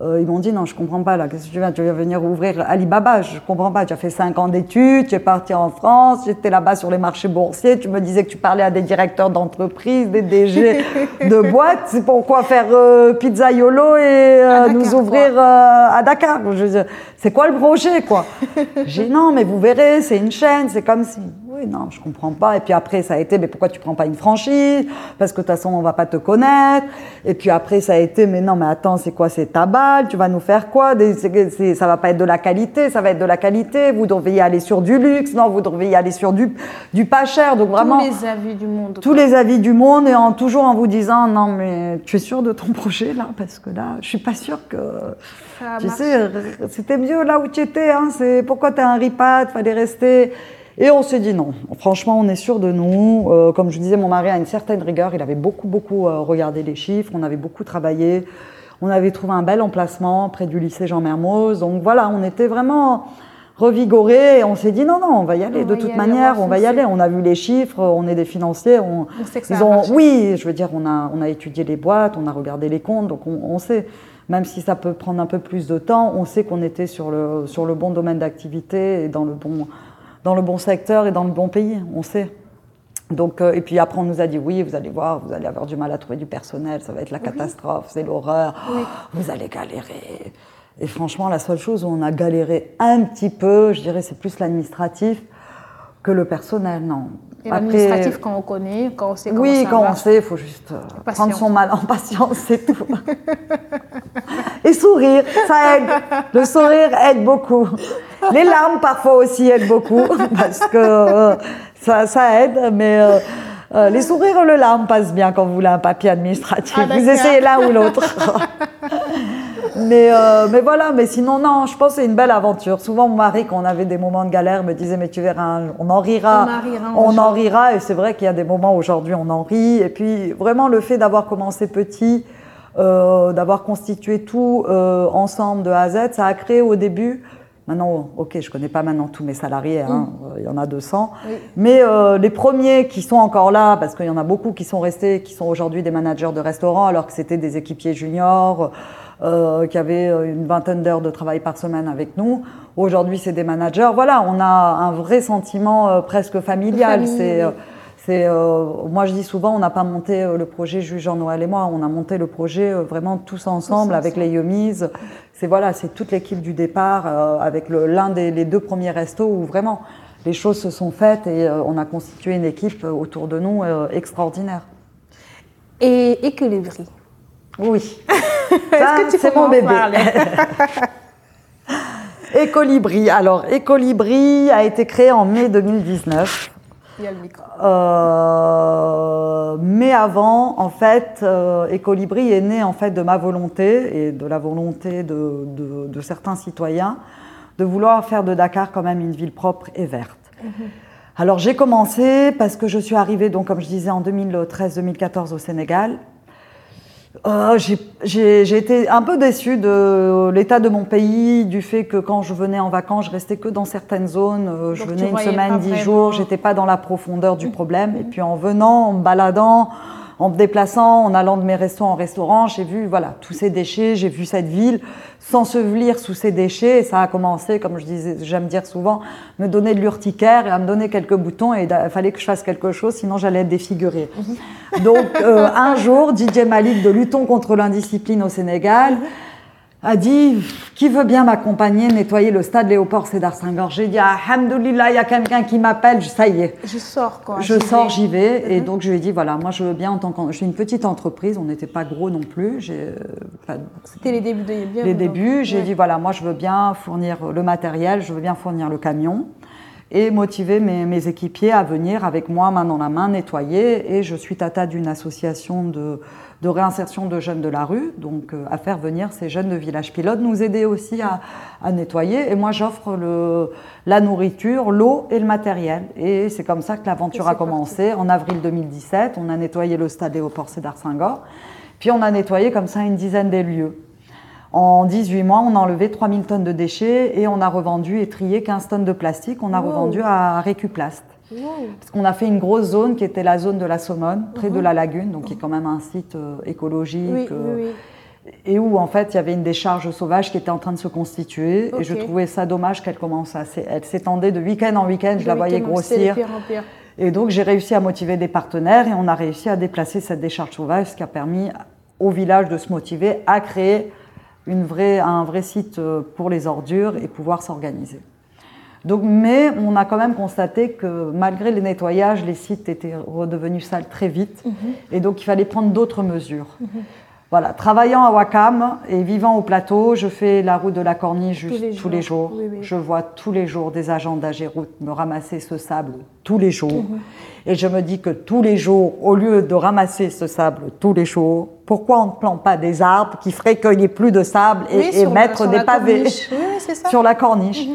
[0.00, 1.92] Euh, ils m'ont dit, non, je comprends pas, là, qu'est-ce que tu viens Tu viens
[1.92, 3.85] venir ouvrir Alibaba, je comprends pas.
[3.85, 6.96] Tu as fait cinq ans d'études, tu es parti en France, j'étais là-bas sur les
[6.96, 10.83] marchés boursiers, tu me disais que tu parlais à des directeurs d'entreprise, des DG
[11.28, 11.88] de boîtes.
[11.88, 15.00] C'est pourquoi faire euh, pizza YOLO et euh, Dakar, nous quoi.
[15.00, 16.87] ouvrir euh, à Dakar dire,
[17.18, 18.24] C'est quoi le projet, quoi?
[18.87, 21.20] J'ai dit, non, mais vous verrez, c'est une chaîne, c'est comme si.
[21.55, 22.57] Oui, non, je comprends pas.
[22.57, 24.87] Et puis après, ça a été, mais pourquoi tu prends pas une franchise?
[25.18, 26.87] Parce que de toute façon, on va pas te connaître.
[27.26, 29.66] Et puis après, ça a été, mais non, mais attends, c'est quoi C'est ta
[30.08, 31.14] Tu vas nous faire quoi Des-
[31.74, 33.92] Ça va pas être de la qualité, ça va être de la qualité.
[33.92, 36.54] Vous devriez aller sur du luxe, non, vous devriez aller sur du,
[36.92, 37.56] du pas cher.
[37.56, 38.98] Donc vraiment, Tous les avis du monde.
[39.00, 42.18] tous les avis du monde et en, toujours en vous disant, non, mais tu es
[42.18, 43.28] sûr de ton projet là?
[43.36, 44.76] Parce que là, je suis pas sûre que.
[45.58, 46.02] Ça Tu marché.
[46.04, 46.30] sais,
[46.70, 47.90] c'était mieux là où tu étais.
[47.90, 50.32] Hein, c'est pourquoi tu as un ripat, fallait rester.
[50.78, 51.52] Et on s'est dit non.
[51.78, 53.26] Franchement, on est sûr de nous.
[53.30, 55.14] Euh, comme je disais, mon mari a une certaine rigueur.
[55.14, 57.12] Il avait beaucoup, beaucoup euh, regardé les chiffres.
[57.14, 58.24] On avait beaucoup travaillé.
[58.82, 61.60] On avait trouvé un bel emplacement près du lycée Jean Mermoz.
[61.60, 63.04] Donc voilà, on était vraiment
[63.56, 64.40] revigorés.
[64.40, 65.62] Et on s'est dit non, non, on va y aller.
[65.62, 66.84] On de toute manière, on va y aller.
[66.84, 67.80] On a vu les chiffres.
[67.80, 68.80] On est des financiers.
[68.80, 71.28] On, On sait que ça ils ont, oui, je veux dire, on a, on a
[71.28, 73.86] étudié les boîtes, on a regardé les comptes, donc on, on sait,
[74.28, 77.12] même si ça peut prendre un peu plus de temps, on sait qu'on était sur
[77.12, 79.68] le, sur le bon domaine d'activité et dans le, bon,
[80.24, 82.30] dans le bon secteur et dans le bon pays, on sait.
[83.14, 85.46] Donc, euh, et puis après, on nous a dit oui, vous allez voir, vous allez
[85.46, 88.55] avoir du mal à trouver du personnel, ça va être la catastrophe, c'est l'horreur,
[89.12, 90.33] vous allez galérer.
[90.81, 94.18] Et franchement, la seule chose où on a galéré un petit peu, je dirais, c'est
[94.18, 95.22] plus l'administratif
[96.03, 97.11] que le personnel, non.
[97.44, 100.22] Et l'administratif, quand on connaît, quand on sait comment oui, ça quand on sait, il
[100.22, 101.16] faut juste euh, Patience.
[101.16, 102.87] prendre son mal en patience, c'est tout.
[104.64, 105.90] Et sourire, ça aide.
[106.33, 107.68] Le sourire aide beaucoup.
[108.33, 111.35] Les larmes, parfois aussi, aident beaucoup, parce que euh,
[111.81, 113.18] ça, ça aide, mais euh,
[113.74, 116.76] euh, les sourires et le larme passent bien quand vous voulez un papier administratif.
[116.78, 118.02] Ah, vous essayez l'un ou l'autre.
[119.92, 122.81] Mais, euh, mais voilà, mais sinon, non, je pense que c'est une belle aventure.
[122.81, 125.61] Souvent, mon mari, quand on avait des moments de galère, me disait, mais tu verras,
[125.78, 126.46] on en rira.
[126.46, 127.33] On en rira un On en jour.
[127.35, 127.74] rira.
[127.74, 129.81] Et c'est vrai qu'il y a des moments aujourd'hui, on en rit.
[129.81, 132.24] Et puis, vraiment, le fait d'avoir commencé petit,
[132.78, 137.22] euh, d'avoir constitué tout euh, ensemble de A à Z, ça a créé au début
[137.68, 140.38] Maintenant, ok, je connais pas maintenant tous mes salariés, hein, mm.
[140.38, 141.12] il y en a 200.
[141.57, 144.64] Mais euh, les premiers qui sont encore là, parce qu'il y en a beaucoup qui
[144.64, 148.72] sont restés, qui sont aujourd'hui des managers de restaurants, alors que c'était des équipiers juniors,
[149.22, 152.42] euh, qui avaient une vingtaine d'heures de travail par semaine avec nous.
[152.76, 153.90] Aujourd'hui, c'est des managers.
[153.94, 157.06] Voilà, on a un vrai sentiment euh, presque familial.
[157.06, 157.42] C'est
[158.04, 161.40] c'est, euh, moi, je dis souvent, on n'a pas monté euh, le projet juste Jean-Noël
[161.40, 164.80] et moi, on a monté le projet euh, vraiment tous ensemble avec les Yomis.
[165.32, 167.06] C'est voilà, c'est toute l'équipe du départ
[167.40, 169.82] avec l'un des les deux premiers restos où vraiment
[170.24, 174.62] les choses se sont faites et on a constitué une équipe autour de nous extraordinaire.
[175.80, 176.85] Et Équilibri
[177.58, 178.00] Oui.
[178.50, 179.74] Est-ce que tu mon bébé.
[182.34, 183.10] Écolibri.
[183.10, 186.50] Alors, Écolibri a été créé en mai 2019.
[187.62, 194.12] Euh, mais avant, en fait, euh, Ecolibri est né en fait de ma volonté et
[194.12, 195.44] de la volonté de,
[195.88, 196.98] de, certains citoyens
[197.58, 200.18] de vouloir faire de Dakar quand même une ville propre et verte.
[200.42, 200.50] Mhm.
[201.16, 205.38] Alors j'ai commencé parce que je suis arrivée, donc comme je disais, en 2013-2014 au
[205.38, 205.98] Sénégal
[207.27, 207.59] euh,
[208.05, 212.33] j'ai été un peu déçue de l'état de mon pays, du fait que quand je
[212.33, 214.48] venais en vacances, je restais que dans certaines zones.
[214.48, 217.96] Euh, je venais une semaine, dix jours, j'étais pas dans la profondeur du problème.
[217.96, 219.68] Et puis en venant, en me baladant,
[220.22, 223.50] en me déplaçant, en allant de mes restos en restaurant, j'ai vu voilà tous ces
[223.50, 224.80] déchets, j'ai vu cette ville
[225.18, 226.80] s'ensevelir sous ces déchets.
[226.80, 229.00] Et ça a commencé, comme je disais, j'aime dire souvent,
[229.38, 231.54] me donner de l'urticaire et à me donner quelques boutons.
[231.54, 234.08] Et il fallait que je fasse quelque chose, sinon j'allais être défigurée.
[234.16, 234.85] Mhm.
[234.85, 238.98] Donc euh, un jour, DJ Malik de Luttons contre l'indiscipline au Sénégal
[239.82, 240.42] a dit
[240.76, 243.70] qui veut bien m'accompagner nettoyer le stade Léopold Sédar Senghor?
[243.70, 246.56] J'ai dit alhamdoulilah, il y a quelqu'un qui m'appelle, ça y est.
[246.64, 247.40] Je sors quoi.
[247.40, 248.66] Je sors, j'y vais et mhm.
[248.66, 250.46] donc je lui ai dit voilà, moi je veux bien en tant que je suis
[250.46, 252.94] une petite entreprise, on n'était pas gros non plus, j'ai
[253.84, 254.84] C'était les débuts de bien.
[254.84, 258.34] Les débuts, j'ai dit voilà, moi je veux bien fournir le matériel, je veux bien
[258.34, 259.26] fournir le camion
[259.92, 264.02] et motiver mes, mes équipiers à venir avec moi main dans la main nettoyer et
[264.02, 266.00] je suis tata d'une association de
[266.42, 269.55] de réinsertion de jeunes de la rue, donc euh, à faire venir ces jeunes de
[269.55, 271.20] village pilote, nous aider aussi à,
[271.70, 272.33] nettoyer.
[272.33, 272.98] Et moi, j'offre
[273.87, 275.85] la nourriture, l'eau et le matériel.
[275.96, 277.92] Et c'est comme ça que l'aventure a commencé.
[277.92, 281.20] En avril 2017, on a nettoyé le stade Léopold Sédar Senghor.
[281.78, 283.78] Puis on a nettoyé comme ça une dizaine des lieux.
[284.52, 288.08] En 18 mois, on a enlevé 3000 tonnes de déchets et on a revendu et
[288.08, 289.42] trié 15 tonnes de plastique.
[289.42, 291.04] On a revendu à Récuplast.
[291.30, 294.50] Parce qu'on a fait une grosse zone qui était la zone de la Saumone, près
[294.50, 294.62] de uh-huh.
[294.62, 297.30] la lagune, donc qui est quand même un site euh, écologique.
[297.30, 297.72] Euh,
[298.44, 300.78] et où en fait il y avait une décharge sauvage qui était en train de
[300.78, 301.72] se constituer.
[301.78, 303.44] Et je trouvais ça dommage qu'elle commence à.
[303.68, 306.14] Elle s'étendait de week-end en week-end, je la voyais grossir.
[306.98, 310.20] Et donc j'ai réussi à motiver des partenaires et on a réussi à déplacer cette
[310.20, 311.48] décharge sauvage, ce qui a permis
[311.98, 313.90] au village de se motiver à créer
[314.46, 318.00] une vraie, un vrai site euh, pour les ordures et pouvoir s'organiser.
[318.85, 323.64] Donc, mais on a quand même constaté que malgré les nettoyages, les sites étaient redevenus
[323.64, 324.42] sales très vite.
[324.44, 324.52] Mhm.
[324.90, 326.59] Et donc, il fallait prendre d'autres mesures.
[326.61, 326.68] Mhm.
[327.32, 331.46] Voilà, travaillant à Wakam et vivant au plateau, je fais la route de la Corniche
[331.80, 332.30] tous les jours.
[332.60, 336.82] Je vois tous les jours des agents d'Agéroute me ramasser ce sable tous les jours.
[336.82, 337.00] Mhm.
[337.46, 340.92] Et je me dis que tous les jours, au lieu de ramasser ce sable tous
[340.92, 344.12] les jours, pourquoi on ne plante pas des arbres qui feraient qu'il n'y ait plus
[344.12, 346.04] de sable et, mettre des pavés
[346.90, 347.66] sur la corniche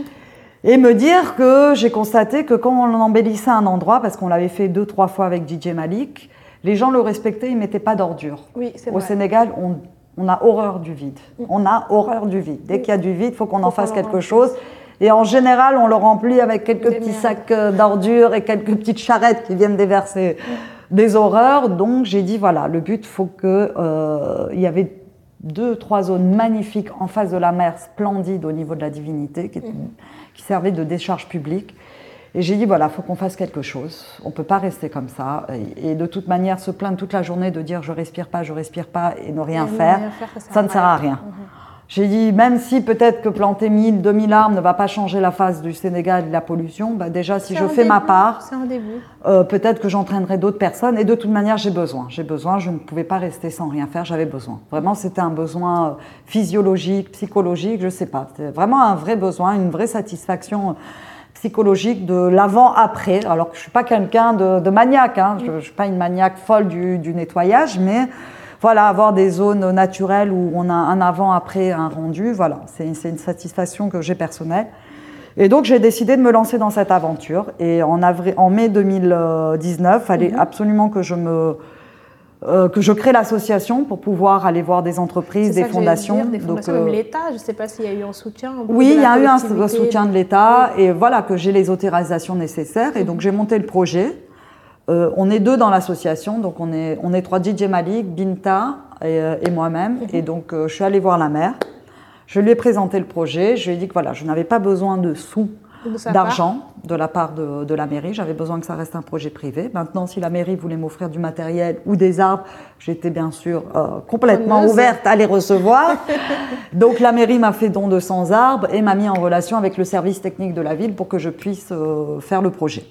[0.63, 4.49] et me dire que j'ai constaté que quand on embellissait un endroit, parce qu'on l'avait
[4.49, 6.29] fait deux, trois fois avec DJ Malik,
[6.67, 8.43] les gens le respectaient, ils ne mettaient pas d'ordures.
[8.55, 9.49] Oui, Au Sénégal,
[10.17, 11.17] on, a horreur du vide.
[11.39, 11.43] Mm.
[11.49, 12.59] On a horreur du vide.
[12.65, 14.51] Dès qu'il y a du vide, il faut qu'on en fasse quelque chose.
[14.99, 18.97] Et en général, on le remplit avec quelques petits sacs euh, d'ordures et quelques petites
[18.97, 20.95] charrettes qui viennent déverser mm.
[20.95, 21.69] des horreurs.
[21.69, 24.91] Donc j'ai dit, voilà, le but, faut que euh, il y avait
[25.39, 29.47] deux, trois zones magnifiques en face de la mer, splendides au niveau de la divinité,
[29.47, 29.61] qui,
[30.33, 31.73] qui servait de décharge publique.
[32.37, 34.05] Et j'ai dit, voilà, il faut qu'on fasse quelque chose.
[34.23, 35.47] On ne peut pas rester comme ça.
[35.75, 38.53] Et, de toute manière, se plaindre toute la journée de dire je respire pas, je
[38.53, 39.99] respire pas et ne rien, faire,
[40.37, 41.19] ça, ne sert à rien.
[41.25, 41.45] Mhm.
[41.87, 45.31] J'ai dit, même si peut-être que planter 1000, 2000 arbres ne va pas changer la
[45.31, 48.47] face du Sénégal et de la pollution, bah déjà, si je fais ma part,
[49.25, 50.99] euh, peut-être que j'entraînerai d'autres personnes.
[50.99, 52.05] Et de toute manière, j'ai besoin.
[52.09, 54.59] J'ai besoin, je ne pouvais pas rester sans rien faire, j'avais besoin.
[54.69, 55.91] Vraiment, c'était un besoin euh,
[56.27, 58.27] physiologique, psychologique, je ne sais pas.
[58.29, 60.75] C'était vraiment un vrai besoin, une vraie satisfaction
[61.39, 63.25] psychologique de l'avant-après.
[63.25, 65.37] Alors que je ne suis pas quelqu'un de, maniaque, hein.
[65.45, 68.07] je ne suis pas une maniaque folle du, du nettoyage, mais
[68.61, 73.17] voilà, avoir des zones naturelles où on a un avant-après, un rendu, voilà, c'est une
[73.17, 74.67] satisfaction que j'ai personnelle.
[75.39, 77.51] Et donc j'ai décidé de me lancer dans cette aventure.
[77.59, 80.39] Et en, avril, en mai 2019, il fallait mhm.
[80.39, 81.57] absolument que je me
[82.43, 86.17] euh, que je crée l'association pour pouvoir aller voir des entreprises, des fondations.
[86.17, 88.13] Dire, des fondations, Donc, euh, l'État, je ne sais pas s'il y a eu un
[88.13, 88.53] soutien.
[88.67, 92.35] oui, il y a eu un soutien de l'État et voilà que j'ai les autorisations
[92.35, 94.15] nécessaires et donc j'ai monté le projet.
[94.87, 98.77] Euh, on est deux dans l'association, donc on est, on est trois, DJ Malik, Binta
[99.03, 99.99] et, et moi-même.
[100.13, 101.55] Et donc je suis allée voir la mère,
[102.27, 104.59] je lui ai présenté le projet, je lui ai dit que voilà, je n'avais pas
[104.59, 105.49] besoin de sous,
[106.11, 109.29] d'argent de la part de, de la mairie, j'avais besoin que ça reste un projet
[109.29, 109.69] privé.
[109.73, 112.43] Maintenant, si la mairie voulait m'offrir du matériel ou des arbres,
[112.79, 114.73] j'étais bien sûr euh, complètement Preneuse.
[114.73, 115.97] ouverte à les recevoir.
[116.73, 119.77] Donc la mairie m'a fait don de 100 arbres et m'a mis en relation avec
[119.77, 122.85] le service technique de la ville pour que je puisse euh, faire le projet.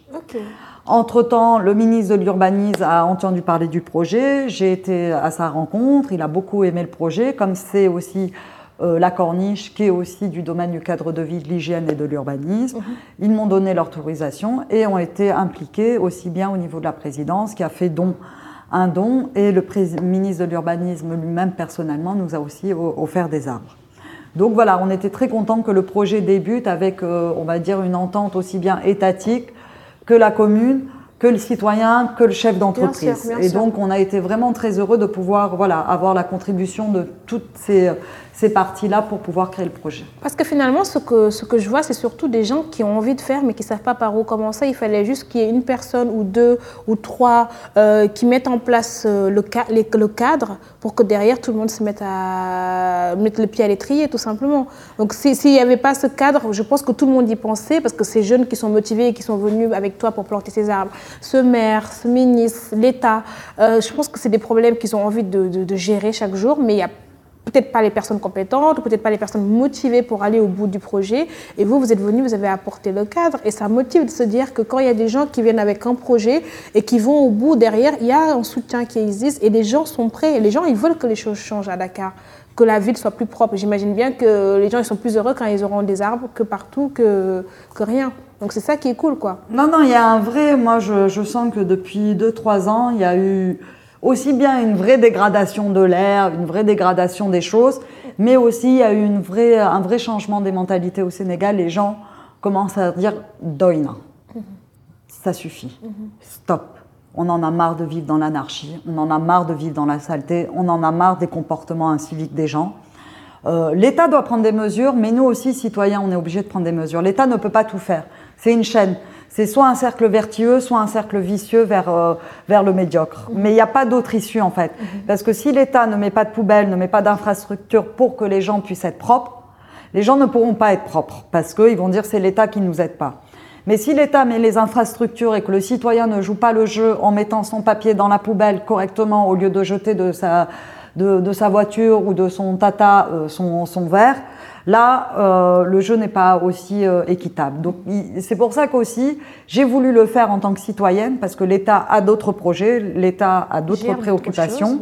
[0.89, 4.49] Entre-temps, le ministre de l'Urbanisme a entendu parler du projet.
[4.49, 6.13] J'ai été à sa rencontre.
[6.13, 8.33] Il a beaucoup aimé le projet, comme c'est aussi
[8.81, 11.95] euh, la corniche, qui est aussi du domaine du cadre de vie, de l'hygiène et
[11.95, 12.83] de l'urbanisme.
[13.19, 17.55] Ils m'ont donné l'autorisation et ont été impliqués aussi bien au niveau de la présidence,
[17.55, 18.15] qui a fait don
[18.73, 19.65] un don, et le
[20.03, 23.77] ministre de l'Urbanisme lui-même personnellement nous a aussi offert des arbres.
[24.35, 27.83] Donc voilà, on était très contents que le projet débute avec, euh, on va dire,
[27.83, 29.53] une entente aussi bien étatique
[30.05, 30.83] que la commune,
[31.27, 33.33] que le citoyen, que le chef d'entreprise.
[33.41, 37.05] Et donc on a été vraiment très heureux de pouvoir voilà, avoir la contribution de
[37.27, 37.91] toutes ces,
[38.33, 40.05] ces parties-là pour pouvoir créer le projet.
[40.21, 42.97] Parce que finalement, ce que, ce que je vois, c'est surtout des gens qui ont
[42.97, 44.69] envie de faire, mais qui ne savent pas par où commencer.
[44.69, 48.47] Il fallait juste qu'il y ait une personne ou deux ou trois euh, qui mettent
[48.47, 53.41] en place euh, le cadre pour que derrière, tout le monde se mette à mettre
[53.41, 54.69] le pied à l'étrier, tout simplement.
[54.99, 57.35] Donc, si- s'il n'y avait pas ce cadre, je pense que tout le monde y
[57.35, 60.23] pensait, parce que ces jeunes qui sont motivés et qui sont venus avec toi pour
[60.23, 63.25] planter ces arbres, ce maire, ce ministre, l'État,
[63.59, 66.75] euh, je pense que c'est des problèmes qu'ils ont envie de, gérer chaque jour, mais
[66.75, 66.91] il y a
[67.47, 70.79] peut-être pas les personnes compétentes, peut-être pas les personnes motivées pour aller au bout du
[70.79, 71.29] projet.
[71.57, 73.39] Et vous, vous êtes venu, vous avez apporté le cadre.
[73.45, 75.61] Et ça motive de se dire que quand il y a des gens qui viennent
[75.61, 76.43] avec un projet
[76.75, 79.63] et qui vont au bout derrière, il y a un soutien qui existe et les
[79.63, 80.37] gens sont prêts.
[80.37, 82.15] Et les gens, ils veulent que les choses changent à Dakar,
[82.57, 83.55] que la ville soit plus propre.
[83.55, 86.43] J'imagine bien que les gens, ils sont plus heureux quand ils auront des arbres que
[86.43, 87.45] partout, que,
[87.79, 88.13] rien.
[88.41, 89.39] Donc c'est ça qui est cool, quoi.
[89.51, 90.57] Non, non, il y a un vrai.
[90.57, 93.61] Moi, je, je sens que depuis 2-3 ans, il y a eu
[94.07, 97.81] aussi bien une vraie dégradation de l'air, une vraie dégradation des choses,
[98.19, 101.57] mais aussi il y a eu un vrai changement des mentalités au Sénégal.
[101.57, 101.99] Les gens
[102.41, 103.97] commencent à dire doina.
[105.09, 105.81] Ça suffit.
[106.21, 106.79] Stop.
[107.17, 109.87] On en a marre de vivre dans l'anarchie, on en a marre de vivre dans
[109.87, 112.75] la saleté, on en a marre des comportements inciviques des gens.
[113.47, 116.65] Euh, L'État doit prendre des mesures, mais nous aussi, citoyens, on est obligés de prendre
[116.65, 117.01] des mesures.
[117.01, 118.05] L'État ne peut pas tout faire.
[118.37, 118.97] C'est une chaîne.
[119.29, 122.15] C'est soit un cercle vertueux, soit un cercle vicieux vers, euh,
[122.49, 123.29] vers le médiocre.
[123.33, 124.73] Mais il n'y a pas d'autre issue, en fait.
[125.07, 128.25] Parce que si l'État ne met pas de poubelle, ne met pas d'infrastructure pour que
[128.25, 129.43] les gens puissent être propres,
[129.95, 131.25] les gens ne pourront pas être propres.
[131.31, 133.23] Parce qu'ils vont dire c'est l'État qui ne nous aide pas.
[133.67, 136.97] Mais si l'État met les infrastructures et que le citoyen ne joue pas le jeu
[137.01, 140.47] en mettant son papier dans la poubelle correctement au lieu de jeter de sa,
[140.95, 144.17] de, de sa voiture ou de son tata euh, son, son verre,
[144.67, 147.61] là, euh, le jeu n'est pas aussi euh, équitable.
[147.61, 147.77] Donc
[148.21, 151.87] c'est pour ça qu'aussi, j'ai voulu le faire en tant que citoyenne parce que l'État
[151.89, 154.81] a d'autres projets, l'État a d'autres préoccupations.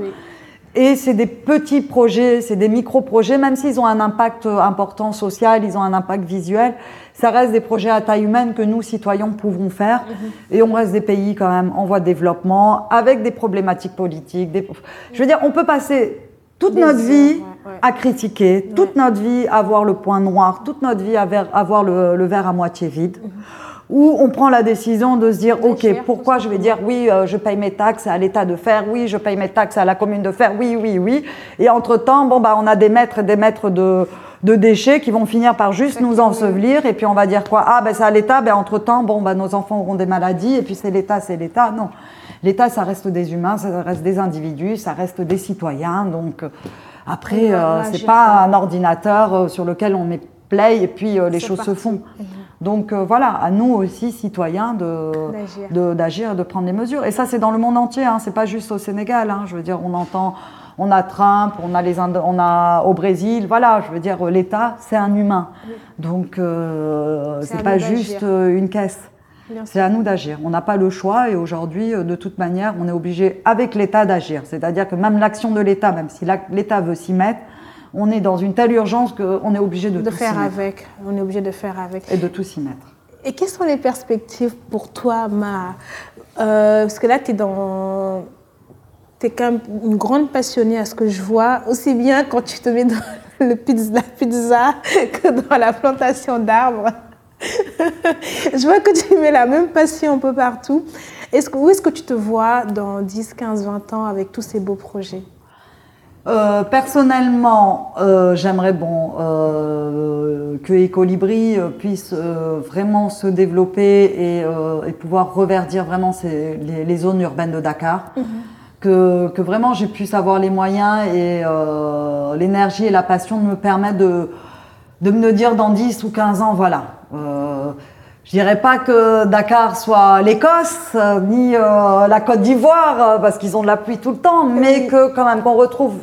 [0.77, 5.63] Et c'est des petits projets, c'est des micro-projets, même s'ils ont un impact important social,
[5.63, 6.75] ils ont un impact visuel,
[7.13, 10.05] ça reste des projets à taille humaine que nous, citoyens, pouvons faire.
[10.51, 14.51] Et on reste des pays quand même en voie de développement, avec des problématiques politiques.
[14.51, 14.67] Des...
[15.13, 16.21] Je veux dire, on peut passer
[16.59, 17.73] toute Des notre heures, vie ouais, ouais.
[17.83, 21.49] à critiquer, toute notre vie à voir le point noir, toute notre vie à ver-
[21.53, 23.19] à voir le, le verre à moitié vide.
[23.91, 27.27] Où on prend la décision de se dire, ok, pourquoi je vais dire oui, euh,
[27.27, 29.95] je paye mes taxes à l'État de faire, oui, je paye mes taxes à la
[29.95, 31.23] commune de faire, oui, oui, oui.
[31.59, 34.09] Et entre-temps, bon, bah, on a des maîtres et des maîtres de,
[34.43, 36.87] de déchets qui vont finir par juste nous ensevelir.
[36.87, 37.63] Et puis on va dire quoi?
[37.67, 40.63] Ah, ben c'est à l'État, ben entre-temps, bon, bah, nos enfants auront des maladies, et
[40.63, 41.71] puis c'est l'État, c'est l'État.
[41.71, 41.91] Non.
[42.43, 46.07] L'État, ça reste des humains, ça reste des individus, ça reste des citoyens.
[46.07, 46.49] Donc euh,
[47.07, 51.19] après, euh, agir, c'est pas un ordinateur euh, sur lequel on met play et puis
[51.19, 52.01] euh, les choses se font.
[52.61, 55.13] Donc euh, voilà, à nous aussi, citoyens, de-
[55.95, 56.33] D'agir.
[56.33, 57.05] et de prendre des mesures.
[57.05, 59.31] Et ça, c'est dans le monde entier, hein, c'est pas juste au Sénégal.
[59.31, 59.43] hein.
[59.47, 60.35] Je veux dire, on entend,
[60.79, 64.25] on a Trump, on a, les Indo- on a au Brésil, voilà, je veux dire,
[64.27, 65.49] l'État, c'est un humain.
[65.99, 69.01] Donc euh, C'est pas juste euh, une caisse.
[69.67, 70.39] C'est à nous d'agir.
[70.43, 73.75] On n'a pas le choix et aujourd'hui, euh, de toute manière, on est obligé avec
[73.75, 74.43] l'État d'agir.
[74.45, 77.41] C'est-à-dire que même l'action de l'État, même si l'État veut s'y mettre,
[77.93, 80.87] on est dans une telle urgence qu'on est obligé de, de tout faire avec.
[81.07, 82.11] On est obligé de faire avec.
[82.11, 82.95] et de tout s'y mettre.
[83.25, 85.75] Et quelles sont les perspectives pour toi, Ma
[86.41, 88.25] Euh, Parce que là, tu es dans.
[89.21, 92.43] Tu es quand même une grande passionnée à ce que je vois, aussi bien quand
[92.43, 92.97] tu te mets dans
[93.41, 94.75] le pizza, la pizza
[95.13, 96.91] que dans la plantation d'arbres.
[98.53, 100.85] Je vois que tu mets la même passion un peu partout.
[101.33, 104.43] Est-ce que, où est-ce que tu te vois dans 10, 15, 20 ans avec tous
[104.43, 105.23] ces beaux projets?
[106.27, 114.39] Euh, personnellement, euh, j'aimerais bon euh, que Ecolibri puisse vraiment se développer et,
[114.87, 118.13] et, pouvoir reverdir vraiment ces, les, les, zones urbaines de Dakar.
[118.17, 118.23] -hmm.
[118.81, 121.43] que, que, vraiment je puisse avoir les moyens et
[122.39, 124.31] l'énergie et la passion de me permettre de,
[125.11, 126.83] de me dire dans 10 ou 15 ans, voilà.
[127.13, 130.97] je dirais pas que Dakar soit l'Écosse
[131.29, 135.15] ni la Côte d'Ivoire parce qu'ils ont de la pluie tout le temps, mais que
[135.15, 135.95] quand même qu'on retrouve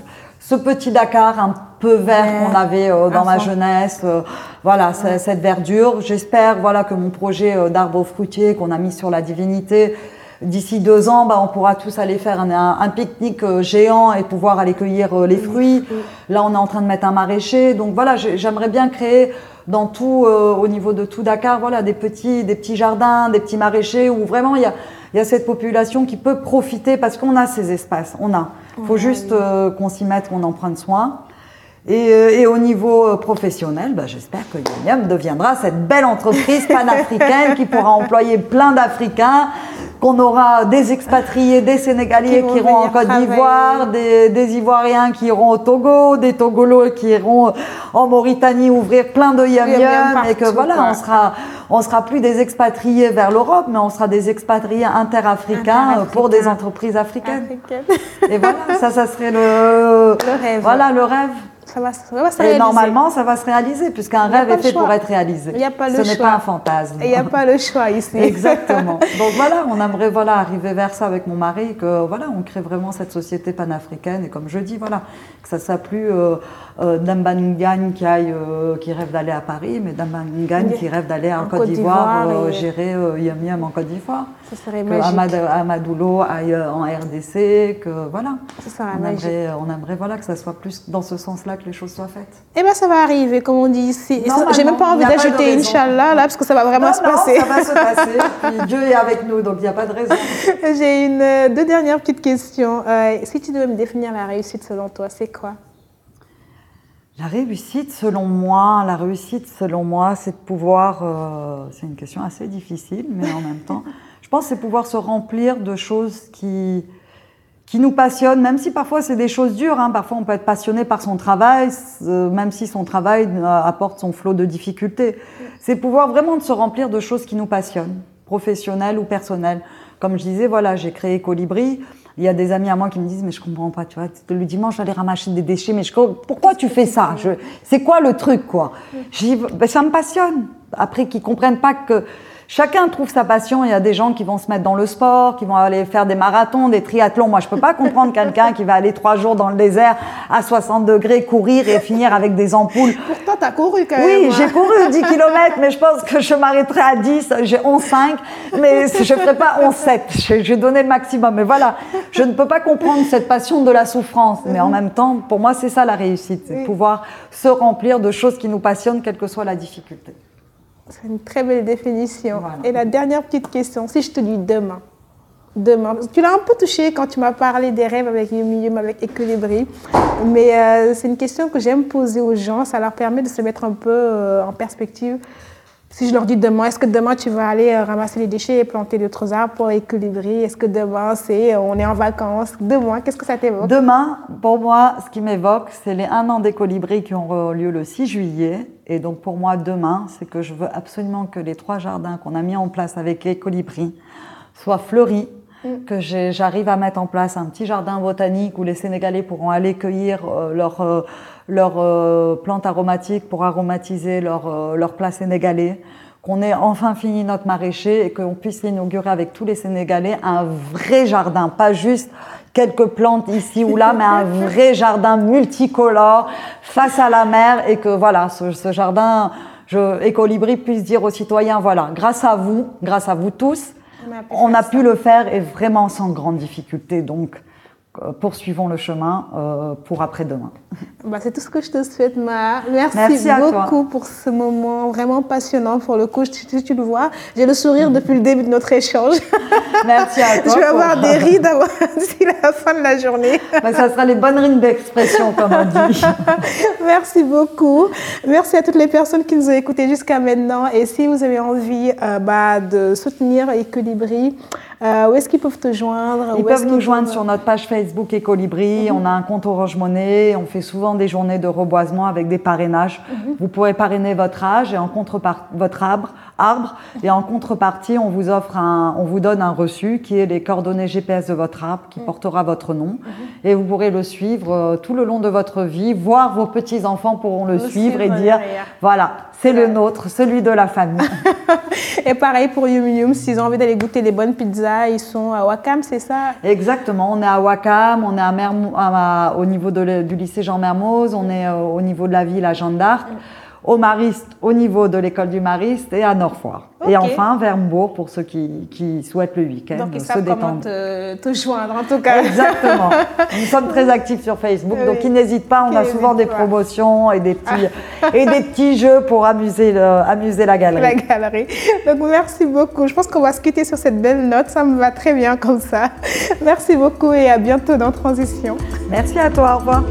[0.41, 2.45] ce petit Dakar un peu vert ouais.
[2.45, 4.01] qu'on avait euh, dans ma jeunesse.
[4.03, 4.21] Euh,
[4.63, 5.17] voilà, ouais.
[5.19, 6.01] cette verdure.
[6.01, 9.95] J'espère voilà, que mon projet euh, d'arbre fruitier qu'on a mis sur la divinité,
[10.41, 14.23] d'ici deux ans, bah, on pourra tous aller faire un, un, un pique-nique géant et
[14.23, 15.83] pouvoir aller cueillir les fruits.
[16.29, 17.73] Là, on est en train de mettre un maraîcher.
[17.73, 19.33] Donc voilà, j'aimerais bien créer
[19.67, 23.39] dans tout, euh, au niveau de tout Dakar, voilà, des petits, des petits jardins, des
[23.39, 24.73] petits maraîchers où vraiment il y a,
[25.13, 28.49] y a cette population qui peut profiter parce qu'on a ces espaces, on a.
[28.77, 31.21] Il faut ouais, juste euh, qu'on s'y mette, qu'on en prenne soin.
[31.87, 36.67] Et, euh, et, au niveau euh, professionnel, bah, j'espère que Yum deviendra cette belle entreprise
[36.67, 39.49] panafricaine qui pourra employer plein d'Africains,
[40.01, 45.11] qu'on aura des expatriés, des Sénégalais qui, qui iront en Côte d'Ivoire, des, des, Ivoiriens
[45.11, 47.53] qui iront au Togo, des Togolos qui iront
[47.93, 49.67] en Mauritanie ouvrir plein de Yum,
[50.27, 50.87] et que voilà, quoi.
[50.89, 51.33] on sera,
[51.69, 56.29] on sera plus des expatriés vers l'Europe, mais on sera des expatriés interafricains Inter pour
[56.29, 57.43] des entreprises africaines.
[57.45, 57.83] Africaine.
[58.27, 60.61] Et voilà, ça, ça serait le, le rêve.
[60.61, 61.29] Voilà, le rêve.
[61.73, 64.73] Ça va, ça va se Et normalement, ça va se réaliser, puisqu'un rêve est fait
[64.73, 65.53] pour être réalisé.
[65.55, 66.97] Il a pas le Ce n'est pas un fantasme.
[67.01, 68.17] Il n'y a pas le choix ici.
[68.17, 68.99] Exactement.
[69.17, 72.59] Donc voilà, on aimerait voilà, arriver vers ça avec mon mari, que voilà, on crée
[72.59, 74.25] vraiment cette société panafricaine.
[74.25, 75.03] Et comme je dis, voilà,
[75.41, 76.35] que ça ne soit plus euh,
[76.81, 81.33] euh, Dambangan qui, aille, euh, qui rêve d'aller à Paris, mais Dambangan qui rêve d'aller
[81.33, 82.53] en, en, Côte d'Ivoire, euh, et...
[82.53, 84.25] gérer euh, Yum Yum en Côte d'Ivoire.
[84.51, 85.01] Ça serait que.
[85.01, 88.35] Amad, Amadoulo aille en RDC, que voilà.
[88.61, 89.23] Ça serait on magique.
[89.23, 92.09] aimerait, on aimerait voilà, que ça soit plus dans ce sens-là que les choses soient
[92.09, 92.43] faites.
[92.57, 94.21] Eh bien, ça va arriver, comme on dit ici.
[94.53, 97.11] J'ai même pas envie d'ajouter Inch'Allah, là, parce que ça va vraiment non, se non,
[97.11, 97.39] passer.
[97.39, 98.17] ça va se passer.
[98.41, 100.15] Puis Dieu est avec nous, donc il n'y a pas de raison.
[100.77, 102.83] J'ai une, euh, deux dernières petites questions.
[102.85, 105.53] Euh, si tu devais me définir la réussite selon toi, c'est quoi?
[107.17, 111.03] La réussite, selon moi, la réussite, selon moi, c'est de pouvoir.
[111.03, 113.83] Euh, c'est une question assez difficile, mais en même temps,
[114.21, 116.83] je pense c'est pouvoir se remplir de choses qui
[117.71, 119.79] qui nous passionnent, même si parfois c'est des choses dures.
[119.79, 119.91] Hein.
[119.91, 121.69] Parfois, on peut être passionné par son travail,
[122.01, 125.15] euh, même si son travail apporte son flot de difficultés.
[125.57, 129.61] C'est pouvoir vraiment de se remplir de choses qui nous passionnent, professionnelles ou personnelles.
[129.99, 131.79] Comme je disais, voilà, j'ai créé Colibri.
[132.17, 133.97] Il y a des amis à moi qui me disent mais je comprends pas, tu
[133.97, 137.15] vois, le dimanche j'allais ramasser des déchets, mais je pourquoi tu fais ça?
[137.15, 137.29] Je,
[137.63, 138.73] C'est quoi le truc quoi?
[139.53, 140.47] Ben, Ça me passionne.
[140.73, 142.03] Après qu'ils comprennent pas que
[142.53, 143.63] Chacun trouve sa passion.
[143.63, 145.85] Il y a des gens qui vont se mettre dans le sport, qui vont aller
[145.85, 147.29] faire des marathons, des triathlons.
[147.29, 149.95] Moi, je peux pas comprendre quelqu'un qui va aller trois jours dans le désert
[150.29, 152.93] à 60 degrés, courir et finir avec des ampoules.
[153.07, 154.23] Pourtant, tu as couru quand même.
[154.23, 157.33] Oui, j'ai couru 10 km, mais je pense que je m'arrêterai à 10.
[157.43, 158.17] J'ai 11,5,
[158.59, 160.01] mais je ferai pas 11,7.
[160.09, 161.33] Je, je vais donner le maximum.
[161.33, 161.77] Mais voilà,
[162.11, 164.39] je ne peux pas comprendre cette passion de la souffrance.
[164.45, 166.43] Mais en même temps, pour moi, c'est ça la réussite.
[166.49, 166.65] C'est oui.
[166.65, 170.13] pouvoir se remplir de choses qui nous passionnent, quelle que soit la difficulté.
[170.89, 172.39] C'est une très belle définition.
[172.39, 172.57] Voilà.
[172.63, 174.81] Et la dernière petite question, si je te dis demain,
[175.55, 178.77] demain, tu l'as un peu touché quand tu m'as parlé des rêves avec Yum Yum,
[178.77, 179.67] avec Equilibri,
[180.25, 183.41] mais euh, c'est une question que j'aime poser aux gens, ça leur permet de se
[183.41, 185.17] mettre un peu euh, en perspective.
[185.91, 188.59] Si je leur dis demain, est-ce que demain tu vas aller euh, ramasser les déchets
[188.59, 192.53] et planter d'autres arbres pour Equilibri Est-ce que demain c'est on est en vacances?
[192.61, 193.67] Demain, qu'est-ce que ça t'évoque?
[193.67, 197.71] Demain, pour moi, ce qui m'évoque, c'est les un an des colibris qui ont lieu
[197.71, 198.71] le 6 juillet.
[198.87, 202.35] Et donc pour moi, demain, c'est que je veux absolument que les trois jardins qu'on
[202.35, 203.93] a mis en place avec les colibris
[204.53, 205.27] soient fleuris,
[205.63, 205.85] mm.
[205.85, 209.73] que j'arrive à mettre en place un petit jardin botanique où les Sénégalais pourront aller
[209.75, 211.01] cueillir euh, leurs euh,
[211.51, 215.81] leur, euh, plantes aromatiques pour aromatiser leur, euh, leur plat sénégalais,
[216.21, 220.43] qu'on ait enfin fini notre maraîcher et qu'on puisse l'inaugurer avec tous les Sénégalais, un
[220.43, 222.11] vrai jardin, pas juste
[222.53, 226.29] quelques plantes ici ou là, mais un vrai jardin multicolore
[226.61, 229.31] face à la mer et que voilà, ce, ce jardin,
[229.67, 233.73] je, Ecolibri puisse dire aux citoyens, voilà, grâce à vous, grâce à vous tous,
[234.07, 237.01] on a pu, on a pu le faire et vraiment sans grande difficulté.
[237.01, 237.41] Donc,
[238.21, 240.51] poursuivons le chemin euh, pour après-demain.
[241.03, 242.61] Bah, c'est tout ce que je te souhaite, Ma.
[242.71, 245.79] Merci, beaucoup pour ce moment vraiment passionnant.
[245.79, 247.93] Pour le coup, si tu le vois, j'ai le sourire mm.
[247.93, 249.17] depuis le début de notre échange.
[249.85, 250.53] Merci à toi.
[250.53, 251.49] je vais avoir des rides
[251.97, 253.41] d'ici la fin de la journée.
[253.61, 256.01] Bah, ça sera les bonnes rides d'expression, comme on dit.
[256.85, 257.87] Merci beaucoup.
[258.25, 260.67] Merci à toutes les personnes qui nous ont écoutés jusqu'à maintenant.
[260.67, 264.37] Et si vous avez envie euh, bah, de soutenir Equilibri,
[264.81, 266.35] euh, où est-ce qu'ils peuvent te joindre?
[266.37, 268.89] Ils peuvent nous joindre sur notre page Facebook Ecolibri.
[268.89, 268.97] Mhm.
[268.97, 270.35] On a un compte Orange Monnaie.
[270.35, 273.01] On fait souvent des journées de reboisement avec des parrainages.
[273.09, 273.35] Mhm.
[273.39, 276.09] Vous pourrez parrainer votre âge et en contrepartie votre arbre,
[276.41, 276.75] arbre.
[277.03, 280.43] Et en contrepartie, on vous offre un, on vous donne un reçu qui est les
[280.43, 282.05] coordonnées GPS de votre arbre qui mhm.
[282.05, 282.97] portera votre nom.
[283.43, 286.85] Et vous pourrez le suivre euh, tout le long de votre vie, voir vos petits
[286.85, 288.39] enfants pourront le, suivre et dire,
[288.81, 291.07] voilà, c'est le nôtre, celui de la famille.
[292.05, 295.33] et pareil pour Yum Yum, s'ils ont envie d'aller goûter des bonnes pizzas ils sont
[295.33, 296.33] à Wakam, c'est ça?
[296.43, 301.29] Exactement, on est à Wakam, on est à au niveau du lycée Jean Mermoz, on
[301.29, 303.07] est euh, au niveau de la ville à Jeanne d'Arc
[303.63, 306.67] au Mariste, au niveau de l'école du Mariste et à Norfoire.
[306.87, 310.61] Et enfin, Vermbourg pour ceux qui, qui souhaitent le week-end donc, ils se détendre.
[310.61, 312.23] Te, te, joindre en tout cas.
[312.23, 312.89] Exactement.
[313.39, 315.67] Nous sommes très actifs sur Facebook, donc ils n'hésitent pas.
[315.71, 317.67] On a souvent des promotions et des petits
[318.13, 320.81] et des petits jeux pour amuser le, amuser la galerie.
[320.81, 321.47] La galerie.
[321.85, 322.87] Donc merci beaucoup.
[322.87, 324.49] Je pense qu'on va se quitter sur cette belle note.
[324.49, 325.89] Ça me va très bien comme ça.
[326.43, 328.57] Merci beaucoup et à bientôt dans Transition.
[328.89, 329.55] Merci à toi.
[329.55, 329.83] Au revoir.